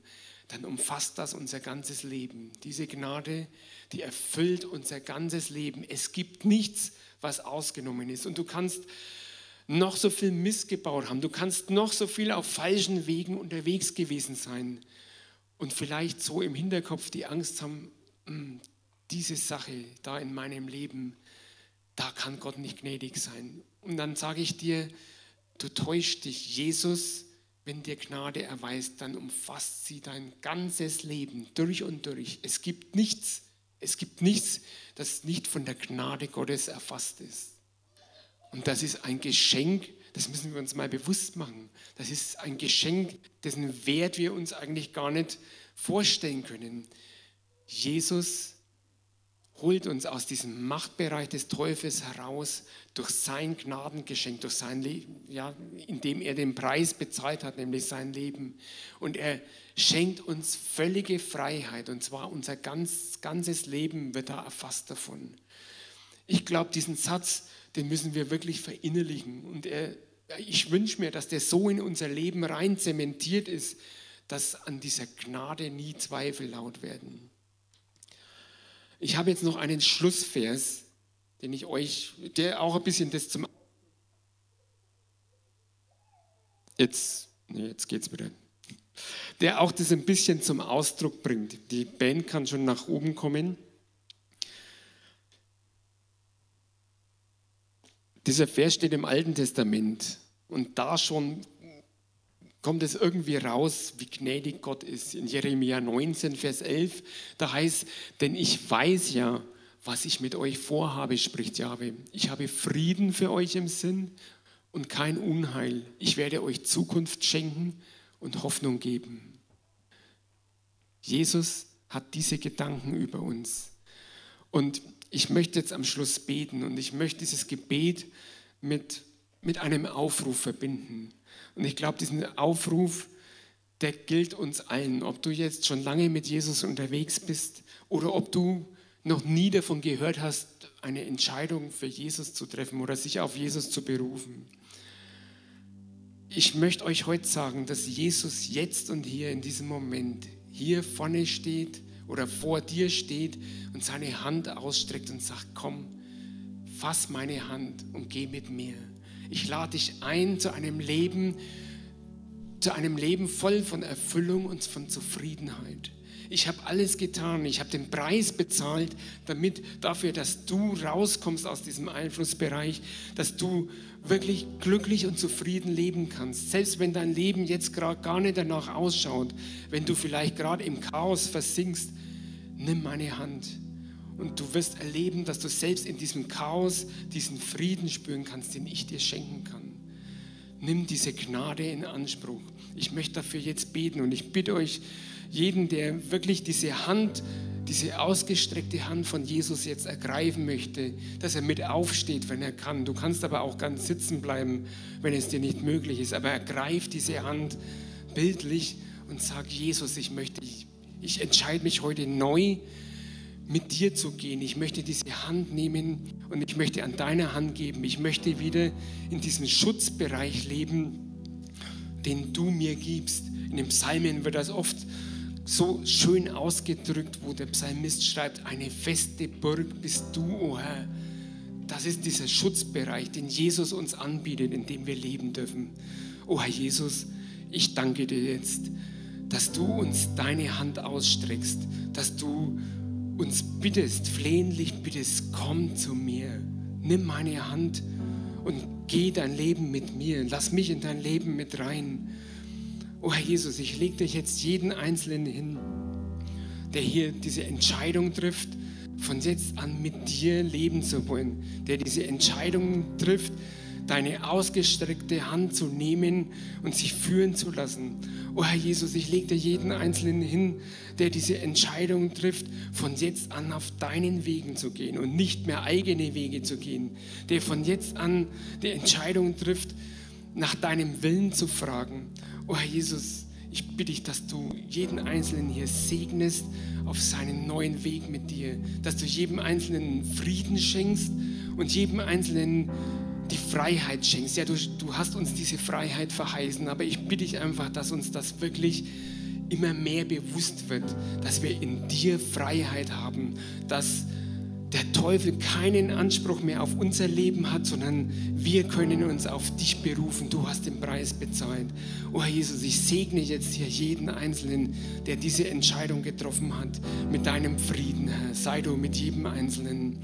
dann 0.50 0.66
umfasst 0.66 1.18
das 1.18 1.34
unser 1.34 1.60
ganzes 1.60 2.04
Leben. 2.04 2.52
Diese 2.64 2.88
Gnade, 2.88 3.48
die 3.92 4.02
erfüllt 4.02 4.66
unser 4.66 5.00
ganzes 5.00 5.50
Leben. 5.50 5.84
Es 5.88 6.12
gibt 6.12 6.46
nichts, 6.46 6.94
was 7.28 7.42
ausgenommen 7.42 8.10
ist. 8.10 8.26
Und 8.26 8.38
du 8.38 8.46
kannst 8.46 8.84
noch 9.68 9.98
so 9.98 10.10
viel 10.10 10.32
missgebaut 10.32 11.10
haben. 11.10 11.22
Du 11.22 11.30
kannst 11.30 11.70
noch 11.70 11.92
so 11.92 12.08
viel 12.08 12.32
auf 12.32 12.48
falschen 12.48 13.06
Wegen 13.06 13.38
unterwegs 13.38 13.94
gewesen 13.94 14.36
sein 14.36 14.80
und 15.58 15.74
vielleicht 15.74 16.24
so 16.24 16.42
im 16.42 16.56
Hinterkopf 16.56 17.10
die 17.10 17.26
Angst 17.26 17.62
haben, 17.62 17.92
hm, 18.26 18.62
diese 19.12 19.36
Sache 19.36 19.86
da 20.04 20.18
in 20.18 20.34
meinem 20.34 20.68
Leben, 20.68 21.18
da 21.96 22.12
kann 22.12 22.40
Gott 22.40 22.58
nicht 22.58 22.80
gnädig 22.82 23.18
sein. 23.18 23.62
Und 23.82 23.98
dann 23.98 24.16
sage 24.16 24.42
ich 24.42 24.58
dir, 24.58 24.88
du 25.58 25.68
täuschst 25.68 26.26
dich. 26.26 26.56
Jesus, 26.56 27.26
wenn 27.66 27.84
dir 27.84 27.98
Gnade 27.98 28.44
erweist, 28.44 29.02
dann 29.02 29.18
umfasst 29.18 29.86
sie 29.86 30.00
dein 30.00 30.32
ganzes 30.42 31.04
Leben 31.04 31.48
durch 31.56 31.84
und 31.84 32.06
durch. 32.06 32.40
Es 32.42 32.62
gibt 32.62 32.96
nichts, 32.96 33.42
es 33.80 33.98
gibt 33.98 34.22
nichts, 34.22 34.62
das 34.96 35.24
nicht 35.24 35.48
von 35.48 35.66
der 35.66 35.76
Gnade 35.76 36.28
Gottes 36.28 36.68
erfasst 36.68 37.22
ist. 37.22 37.52
Und 38.52 38.68
das 38.68 38.84
ist 38.84 39.06
ein 39.06 39.20
Geschenk, 39.20 39.90
das 40.14 40.30
müssen 40.30 40.54
wir 40.54 40.60
uns 40.60 40.74
mal 40.74 40.90
bewusst 40.90 41.36
machen. 41.36 41.70
Das 41.96 42.10
ist 42.10 42.40
ein 42.40 42.58
Geschenk, 42.58 43.20
dessen 43.44 43.86
Wert 43.86 44.18
wir 44.18 44.34
uns 44.34 44.54
eigentlich 44.54 44.94
gar 44.94 45.12
nicht 45.12 45.38
vorstellen 45.76 46.44
können. 46.44 46.88
Jesus 47.68 48.57
holt 49.62 49.88
uns 49.88 50.06
aus 50.06 50.26
diesem 50.26 50.68
Machtbereich 50.68 51.30
des 51.30 51.48
Teufels 51.48 52.04
heraus 52.04 52.64
durch 52.94 53.10
sein 53.10 53.58
Gnadengeschenk, 53.58 54.42
durch 54.42 54.54
sein 54.54 54.82
Leben, 54.82 55.22
ja, 55.28 55.56
indem 55.88 56.22
er 56.22 56.36
den 56.36 56.56
Preis 56.56 56.94
bezahlt 56.94 57.44
hat, 57.44 57.58
nämlich 57.58 57.86
sein 57.86 58.14
Leben. 58.14 58.58
Und 59.00 59.18
er 59.18 59.42
schenkt 59.76 60.22
uns 60.22 60.56
völlige 60.56 61.20
Freiheit, 61.20 61.90
und 61.90 62.04
zwar 62.04 62.32
unser 62.32 62.56
ganz, 62.56 63.22
ganzes 63.22 63.66
Leben 63.66 64.14
wird 64.14 64.30
da 64.30 64.44
erfasst 64.44 64.90
davon. 64.90 65.36
Ich 66.28 66.46
glaube, 66.46 66.72
diesen 66.72 66.96
Satz, 66.96 67.44
den 67.76 67.88
müssen 67.88 68.14
wir 68.14 68.30
wirklich 68.30 68.62
verinnerlichen. 68.62 69.44
Und 69.46 69.66
er, 69.66 69.96
ich 70.38 70.72
wünsche 70.72 71.00
mir, 71.02 71.12
dass 71.12 71.28
der 71.28 71.40
so 71.40 71.70
in 71.70 71.82
unser 71.82 72.10
Leben 72.10 72.44
rein 72.44 72.78
zementiert 72.78 73.48
ist, 73.48 73.78
dass 74.28 74.56
an 74.56 74.80
dieser 74.80 75.06
Gnade 75.06 75.70
nie 75.70 75.96
Zweifel 75.96 76.50
laut 76.50 76.82
werden. 76.82 77.30
Ich 79.00 79.16
habe 79.16 79.30
jetzt 79.30 79.44
noch 79.44 79.56
einen 79.56 79.82
Schlussvers, 79.82 80.84
den 81.42 81.54
ich 81.54 81.66
euch, 81.66 82.14
der 82.36 82.62
auch 82.62 82.76
ein 82.76 82.84
bisschen 82.84 83.12
das 83.12 83.30
zum. 83.30 83.48
Jetzt, 86.78 87.30
nee, 87.48 87.68
jetzt 87.68 87.88
geht's 87.88 88.12
wieder. 88.12 88.30
Der 89.42 89.62
auch 89.62 89.72
das 89.72 89.92
ein 89.92 90.06
bisschen 90.06 90.42
zum 90.42 90.60
Ausdruck 90.60 91.22
bringt. 91.22 91.72
Die 91.72 91.86
Band 91.86 92.28
kann 92.28 92.48
schon 92.48 92.66
nach 92.66 92.88
oben 92.88 93.14
kommen. 93.14 93.58
Dieser 98.26 98.48
Vers 98.48 98.74
steht 98.74 98.94
im 98.94 99.06
Alten 99.06 99.36
Testament 99.36 100.18
und 100.48 100.78
da 100.78 100.98
schon 100.98 101.46
kommt 102.62 102.84
es 102.84 102.96
irgendwie 102.96 103.38
raus, 103.38 103.94
wie 103.98 104.08
gnädig 104.08 104.62
Gott 104.62 104.84
ist. 104.84 105.16
In 105.16 105.28
Jeremia 105.28 105.80
19, 105.80 106.36
Vers 106.36 106.62
11, 106.62 107.04
da 107.38 107.54
heißt, 107.54 107.86
denn 108.22 108.36
ich 108.36 108.70
weiß 108.70 109.14
ja, 109.14 109.44
was 109.84 110.06
ich 110.06 110.20
mit 110.20 110.36
euch 110.36 110.58
vorhabe, 110.58 111.18
spricht 111.18 111.58
Jahwe. 111.58 111.94
Ich 112.12 112.30
habe 112.30 112.48
Frieden 112.48 113.14
für 113.14 113.32
euch 113.32 113.56
im 113.56 113.68
Sinn 113.68 114.12
und 114.72 114.90
kein 114.90 115.18
Unheil. 115.18 115.86
Ich 115.98 116.18
werde 116.18 116.44
euch 116.44 116.66
Zukunft 116.66 117.24
schenken 117.24 117.80
und 118.20 118.44
Hoffnung 118.44 118.80
geben. 118.80 119.40
Jesus 121.02 121.68
hat 121.90 122.14
diese 122.16 122.38
Gedanken 122.38 122.94
über 122.96 123.22
uns. 123.22 123.72
Und 124.52 124.82
ich 125.10 125.30
möchte 125.30 125.60
jetzt 125.60 125.72
am 125.72 125.84
Schluss 125.84 126.20
beten 126.20 126.64
und 126.64 126.78
ich 126.78 126.92
möchte 126.92 127.20
dieses 127.20 127.48
Gebet 127.48 128.12
mit, 128.60 129.04
mit 129.42 129.60
einem 129.60 129.86
Aufruf 129.86 130.40
verbinden. 130.40 131.14
Und 131.56 131.66
ich 131.66 131.76
glaube, 131.76 131.98
diesen 131.98 132.26
Aufruf, 132.38 133.08
der 133.82 133.92
gilt 133.92 134.34
uns 134.34 134.62
allen. 134.62 135.04
Ob 135.04 135.22
du 135.22 135.30
jetzt 135.30 135.66
schon 135.66 135.84
lange 135.84 136.10
mit 136.10 136.28
Jesus 136.28 136.64
unterwegs 136.64 137.20
bist 137.20 137.64
oder 137.90 138.14
ob 138.14 138.32
du 138.32 138.66
noch 139.04 139.24
nie 139.24 139.50
davon 139.50 139.82
gehört 139.82 140.20
hast, 140.20 140.48
eine 140.82 141.06
Entscheidung 141.06 141.72
für 141.72 141.86
Jesus 141.86 142.34
zu 142.34 142.46
treffen 142.46 142.82
oder 142.82 142.96
sich 142.96 143.20
auf 143.20 143.36
Jesus 143.36 143.72
zu 143.72 143.82
berufen. 143.82 144.46
Ich 146.30 146.56
möchte 146.56 146.84
euch 146.84 147.08
heute 147.08 147.28
sagen, 147.28 147.66
dass 147.66 147.88
Jesus 147.88 148.50
jetzt 148.50 148.90
und 148.90 149.06
hier 149.06 149.32
in 149.32 149.42
diesem 149.42 149.68
Moment 149.68 150.28
hier 150.52 150.84
vorne 150.84 151.26
steht 151.26 151.82
oder 152.08 152.28
vor 152.28 152.62
dir 152.62 152.90
steht 152.90 153.38
und 153.74 153.84
seine 153.84 154.24
Hand 154.24 154.50
ausstreckt 154.50 155.10
und 155.10 155.22
sagt, 155.22 155.48
komm, 155.54 155.88
fass 156.78 157.10
meine 157.10 157.48
Hand 157.48 157.86
und 157.94 158.10
geh 158.10 158.28
mit 158.28 158.50
mir. 158.50 158.76
Ich 159.30 159.48
lade 159.48 159.72
dich 159.72 159.96
ein 160.02 160.40
zu 160.40 160.54
einem 160.54 160.80
Leben, 160.80 161.36
zu 162.60 162.74
einem 162.74 162.98
Leben 162.98 163.28
voll 163.28 163.62
von 163.64 163.84
Erfüllung 163.84 164.46
und 164.46 164.64
von 164.64 164.90
Zufriedenheit. 164.90 165.92
Ich 166.30 166.48
habe 166.48 166.58
alles 166.66 166.98
getan, 166.98 167.46
ich 167.46 167.60
habe 167.60 167.70
den 167.70 167.90
Preis 167.90 168.34
bezahlt, 168.34 168.96
damit 169.26 169.62
dafür, 169.80 170.12
dass 170.12 170.46
du 170.46 170.74
rauskommst 170.74 171.48
aus 171.48 171.64
diesem 171.64 171.88
Einflussbereich, 171.88 172.82
dass 173.16 173.38
du 173.38 173.70
wirklich 174.04 174.46
glücklich 174.60 175.06
und 175.06 175.18
zufrieden 175.18 175.74
leben 175.74 176.10
kannst. 176.10 176.52
Selbst 176.52 176.80
wenn 176.80 176.92
dein 176.92 177.16
Leben 177.16 177.46
jetzt 177.46 177.74
gerade 177.74 178.02
gar 178.02 178.20
nicht 178.20 178.38
danach 178.38 178.74
ausschaut, 178.74 179.34
wenn 179.70 179.86
du 179.86 179.96
vielleicht 179.96 180.36
gerade 180.36 180.64
im 180.64 180.82
Chaos 180.82 181.28
versinkst, 181.28 181.92
nimm 182.58 182.84
meine 182.84 183.18
Hand 183.18 183.48
und 184.18 184.40
du 184.40 184.54
wirst 184.54 184.80
erleben, 184.80 185.26
dass 185.26 185.40
du 185.40 185.48
selbst 185.48 185.86
in 185.86 185.98
diesem 185.98 186.28
Chaos 186.28 186.88
diesen 187.14 187.38
Frieden 187.38 187.90
spüren 187.90 188.24
kannst, 188.24 188.56
den 188.56 188.66
ich 188.66 188.88
dir 188.88 189.00
schenken 189.00 189.44
kann. 189.44 189.74
Nimm 190.60 190.88
diese 190.88 191.14
Gnade 191.14 191.64
in 191.68 191.86
Anspruch. 191.86 192.42
Ich 192.76 192.92
möchte 192.92 193.14
dafür 193.14 193.40
jetzt 193.40 193.74
beten 193.74 194.02
und 194.02 194.12
ich 194.12 194.32
bitte 194.32 194.56
euch, 194.56 194.82
jeden, 195.30 195.68
der 195.68 196.12
wirklich 196.12 196.44
diese 196.44 196.88
Hand, 196.88 197.22
diese 197.68 198.00
ausgestreckte 198.00 198.88
Hand 198.88 199.06
von 199.06 199.26
Jesus 199.26 199.66
jetzt 199.66 199.86
ergreifen 199.86 200.46
möchte, 200.46 200.94
dass 201.20 201.36
er 201.36 201.42
mit 201.42 201.64
aufsteht, 201.64 202.30
wenn 202.30 202.42
er 202.42 202.54
kann. 202.54 202.86
Du 202.86 202.94
kannst 202.94 203.24
aber 203.24 203.42
auch 203.42 203.58
ganz 203.58 203.88
sitzen 203.88 204.22
bleiben, 204.22 204.66
wenn 205.02 205.14
es 205.14 205.28
dir 205.28 205.40
nicht 205.40 205.62
möglich 205.62 206.00
ist. 206.00 206.14
Aber 206.14 206.30
ergreif 206.30 206.88
diese 206.88 207.24
Hand 207.24 207.58
bildlich 208.16 208.78
und 209.10 209.22
sag, 209.22 209.48
Jesus, 209.48 209.98
ich 209.98 210.12
möchte, 210.12 210.42
ich, 210.42 210.66
ich 211.02 211.22
entscheide 211.22 211.64
mich 211.64 211.82
heute 211.82 212.08
neu, 212.08 212.58
mit 213.48 213.80
dir 213.80 213.96
zu 213.96 214.12
gehen. 214.12 214.42
Ich 214.42 214.58
möchte 214.58 214.84
diese 214.84 215.28
Hand 215.28 215.54
nehmen 215.54 216.22
und 216.30 216.44
ich 216.48 216.58
möchte 216.58 216.84
an 216.84 216.96
deiner 216.98 217.34
Hand 217.34 217.56
geben. 217.56 217.84
Ich 217.84 218.00
möchte 218.00 218.40
wieder 218.40 218.72
in 219.10 219.22
diesem 219.22 219.48
Schutzbereich 219.48 220.48
leben, 220.48 221.14
den 222.06 222.34
du 222.34 222.52
mir 222.52 222.76
gibst. 222.76 223.26
In 223.50 223.58
den 223.58 223.68
Psalmen 223.68 224.26
wird 224.26 224.36
das 224.36 224.50
oft 224.50 224.76
so 225.46 225.82
schön 225.86 226.28
ausgedrückt, 226.28 227.20
wo 227.24 227.32
der 227.32 227.46
Psalmist 227.46 228.06
schreibt, 228.06 228.46
eine 228.46 228.70
feste 228.70 229.30
Burg 229.30 229.82
bist 229.82 230.04
du, 230.14 230.24
o 230.24 230.52
oh 230.52 230.60
Herr. 230.60 230.88
Das 231.68 231.86
ist 231.86 232.06
dieser 232.06 232.28
Schutzbereich, 232.28 233.12
den 233.12 233.28
Jesus 233.28 233.72
uns 233.72 233.94
anbietet, 233.94 234.54
in 234.54 234.66
dem 234.66 234.86
wir 234.86 234.96
leben 234.96 235.32
dürfen. 235.32 235.70
O 236.26 236.36
oh 236.36 236.42
Herr 236.42 236.50
Jesus, 236.50 237.08
ich 237.50 237.76
danke 237.76 238.08
dir 238.08 238.22
jetzt, 238.22 238.72
dass 239.30 239.52
du 239.54 239.66
uns 239.66 240.10
deine 240.16 240.60
Hand 240.60 240.80
ausstreckst, 240.80 241.60
dass 241.94 242.16
du 242.16 242.60
uns 243.18 243.44
bittest, 243.60 244.08
flehentlich 244.08 244.74
bittest, 244.84 245.34
komm 245.34 245.76
zu 245.76 245.96
mir, 245.96 246.42
nimm 246.82 247.06
meine 247.06 247.50
Hand 247.50 247.84
und 248.44 248.64
geh 248.88 249.12
dein 249.12 249.36
Leben 249.36 249.72
mit 249.72 249.96
mir, 249.98 250.24
lass 250.30 250.52
mich 250.52 250.70
in 250.70 250.82
dein 250.82 251.02
Leben 251.02 251.36
mit 251.36 251.60
rein. 251.60 252.10
Oh 253.02 253.14
Herr 253.14 253.24
Jesus, 253.24 253.60
ich 253.60 253.80
lege 253.80 253.98
dich 253.98 254.14
jetzt 254.14 254.44
jeden 254.44 254.72
Einzelnen 254.72 255.26
hin, 255.26 255.58
der 256.74 256.82
hier 256.82 257.12
diese 257.12 257.44
Entscheidung 257.44 258.14
trifft, 258.14 258.50
von 259.00 259.20
jetzt 259.22 259.58
an 259.58 259.82
mit 259.82 260.10
dir 260.10 260.44
leben 260.44 260.82
zu 260.82 261.08
wollen, 261.08 261.44
der 261.68 261.78
diese 261.78 262.06
Entscheidung 262.08 262.98
trifft, 262.98 263.34
deine 263.88 264.30
ausgestreckte 264.30 265.32
Hand 265.32 265.56
zu 265.56 265.66
nehmen 265.66 266.28
und 266.62 266.76
sich 266.76 266.94
führen 266.94 267.36
zu 267.36 267.52
lassen. 267.52 267.96
Oh 268.36 268.44
Herr 268.44 268.58
Jesus, 268.58 268.94
ich 268.96 269.10
lege 269.10 269.28
dir 269.28 269.38
jeden 269.38 269.72
Einzelnen 269.72 270.22
hin, 270.22 270.56
der 271.00 271.10
diese 271.10 271.40
Entscheidung 271.40 272.14
trifft, 272.14 272.46
von 272.74 272.96
jetzt 272.96 273.32
an 273.32 273.52
auf 273.54 273.72
deinen 273.80 274.26
Wegen 274.26 274.58
zu 274.58 274.72
gehen 274.72 274.98
und 274.98 275.16
nicht 275.16 275.48
mehr 275.48 275.64
eigene 275.64 276.14
Wege 276.14 276.42
zu 276.42 276.58
gehen, 276.58 276.92
der 277.30 277.42
von 277.42 277.64
jetzt 277.64 277.98
an 277.98 278.28
die 278.62 278.72
Entscheidung 278.72 279.38
trifft, 279.38 279.74
nach 280.36 280.54
deinem 280.54 281.02
Willen 281.02 281.32
zu 281.32 281.48
fragen. 281.48 282.08
Oh 282.48 282.56
Herr 282.56 282.68
Jesus, 282.68 283.26
ich 283.50 283.66
bitte 283.66 283.86
dich, 283.86 284.04
dass 284.04 284.28
du 284.28 284.54
jeden 284.70 285.00
Einzelnen 285.00 285.50
hier 285.50 285.68
segnest 285.68 286.46
auf 286.86 287.02
seinen 287.02 287.48
neuen 287.48 287.84
Weg 287.84 288.10
mit 288.10 288.30
dir, 288.30 288.58
dass 288.84 288.98
du 288.98 289.06
jedem 289.06 289.40
Einzelnen 289.40 290.04
Frieden 290.04 290.58
schenkst 290.58 291.12
und 291.58 291.74
jedem 291.74 292.00
Einzelnen 292.00 292.70
die 293.32 293.38
Freiheit 293.38 294.06
schenkst. 294.06 294.38
Ja, 294.38 294.46
du, 294.46 294.56
du 294.56 294.94
hast 294.98 295.16
uns 295.16 295.34
diese 295.34 295.58
Freiheit 295.58 296.12
verheißen, 296.12 296.68
aber 296.68 296.84
ich 296.84 297.00
bitte 297.00 297.24
dich 297.24 297.40
einfach, 297.40 297.70
dass 297.70 297.92
uns 297.92 298.12
das 298.12 298.42
wirklich 298.42 298.86
immer 299.50 299.74
mehr 299.74 300.06
bewusst 300.06 300.70
wird, 300.70 300.84
dass 301.22 301.42
wir 301.42 301.62
in 301.62 301.88
dir 301.88 302.20
Freiheit 302.20 302.92
haben, 302.92 303.36
dass 303.68 304.06
der 304.74 304.92
Teufel 304.92 305.38
keinen 305.38 305.92
Anspruch 305.92 306.42
mehr 306.42 306.62
auf 306.62 306.76
unser 306.78 307.08
Leben 307.08 307.52
hat, 307.52 307.66
sondern 307.66 308.12
wir 308.36 308.66
können 308.66 309.04
uns 309.04 309.26
auf 309.26 309.56
dich 309.56 309.82
berufen. 309.82 310.30
Du 310.30 310.48
hast 310.48 310.66
den 310.66 310.82
Preis 310.82 311.14
bezahlt. 311.14 311.68
Oh 312.12 312.22
Herr 312.22 312.30
Jesus, 312.30 312.64
ich 312.64 312.82
segne 312.82 313.22
jetzt 313.22 313.54
hier 313.54 313.68
jeden 313.68 314.10
Einzelnen, 314.10 314.76
der 315.06 315.16
diese 315.16 315.48
Entscheidung 315.48 316.02
getroffen 316.04 316.58
hat, 316.60 316.82
mit 317.10 317.26
deinem 317.26 317.58
Frieden, 317.58 318.10
Herr. 318.10 318.34
Sei 318.34 318.62
du 318.62 318.76
mit 318.76 318.98
jedem 318.98 319.26
Einzelnen. 319.26 320.00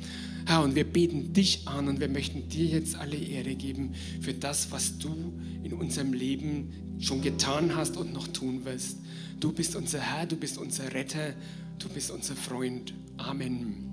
Herr, 0.45 0.63
und 0.63 0.75
wir 0.75 0.85
beten 0.85 1.33
dich 1.33 1.67
an 1.67 1.87
und 1.87 1.99
wir 1.99 2.09
möchten 2.09 2.47
dir 2.47 2.65
jetzt 2.65 2.95
alle 2.95 3.17
Ehre 3.17 3.55
geben 3.55 3.93
für 4.21 4.33
das, 4.33 4.71
was 4.71 4.97
du 4.97 5.33
in 5.63 5.73
unserem 5.73 6.13
Leben 6.13 6.97
schon 6.99 7.21
getan 7.21 7.75
hast 7.75 7.97
und 7.97 8.13
noch 8.13 8.27
tun 8.27 8.63
wirst. 8.63 8.97
Du 9.39 9.51
bist 9.51 9.75
unser 9.75 9.99
Herr, 9.99 10.25
du 10.25 10.37
bist 10.37 10.57
unser 10.57 10.93
Retter, 10.93 11.33
du 11.79 11.89
bist 11.89 12.11
unser 12.11 12.35
Freund. 12.35 12.93
Amen. 13.17 13.92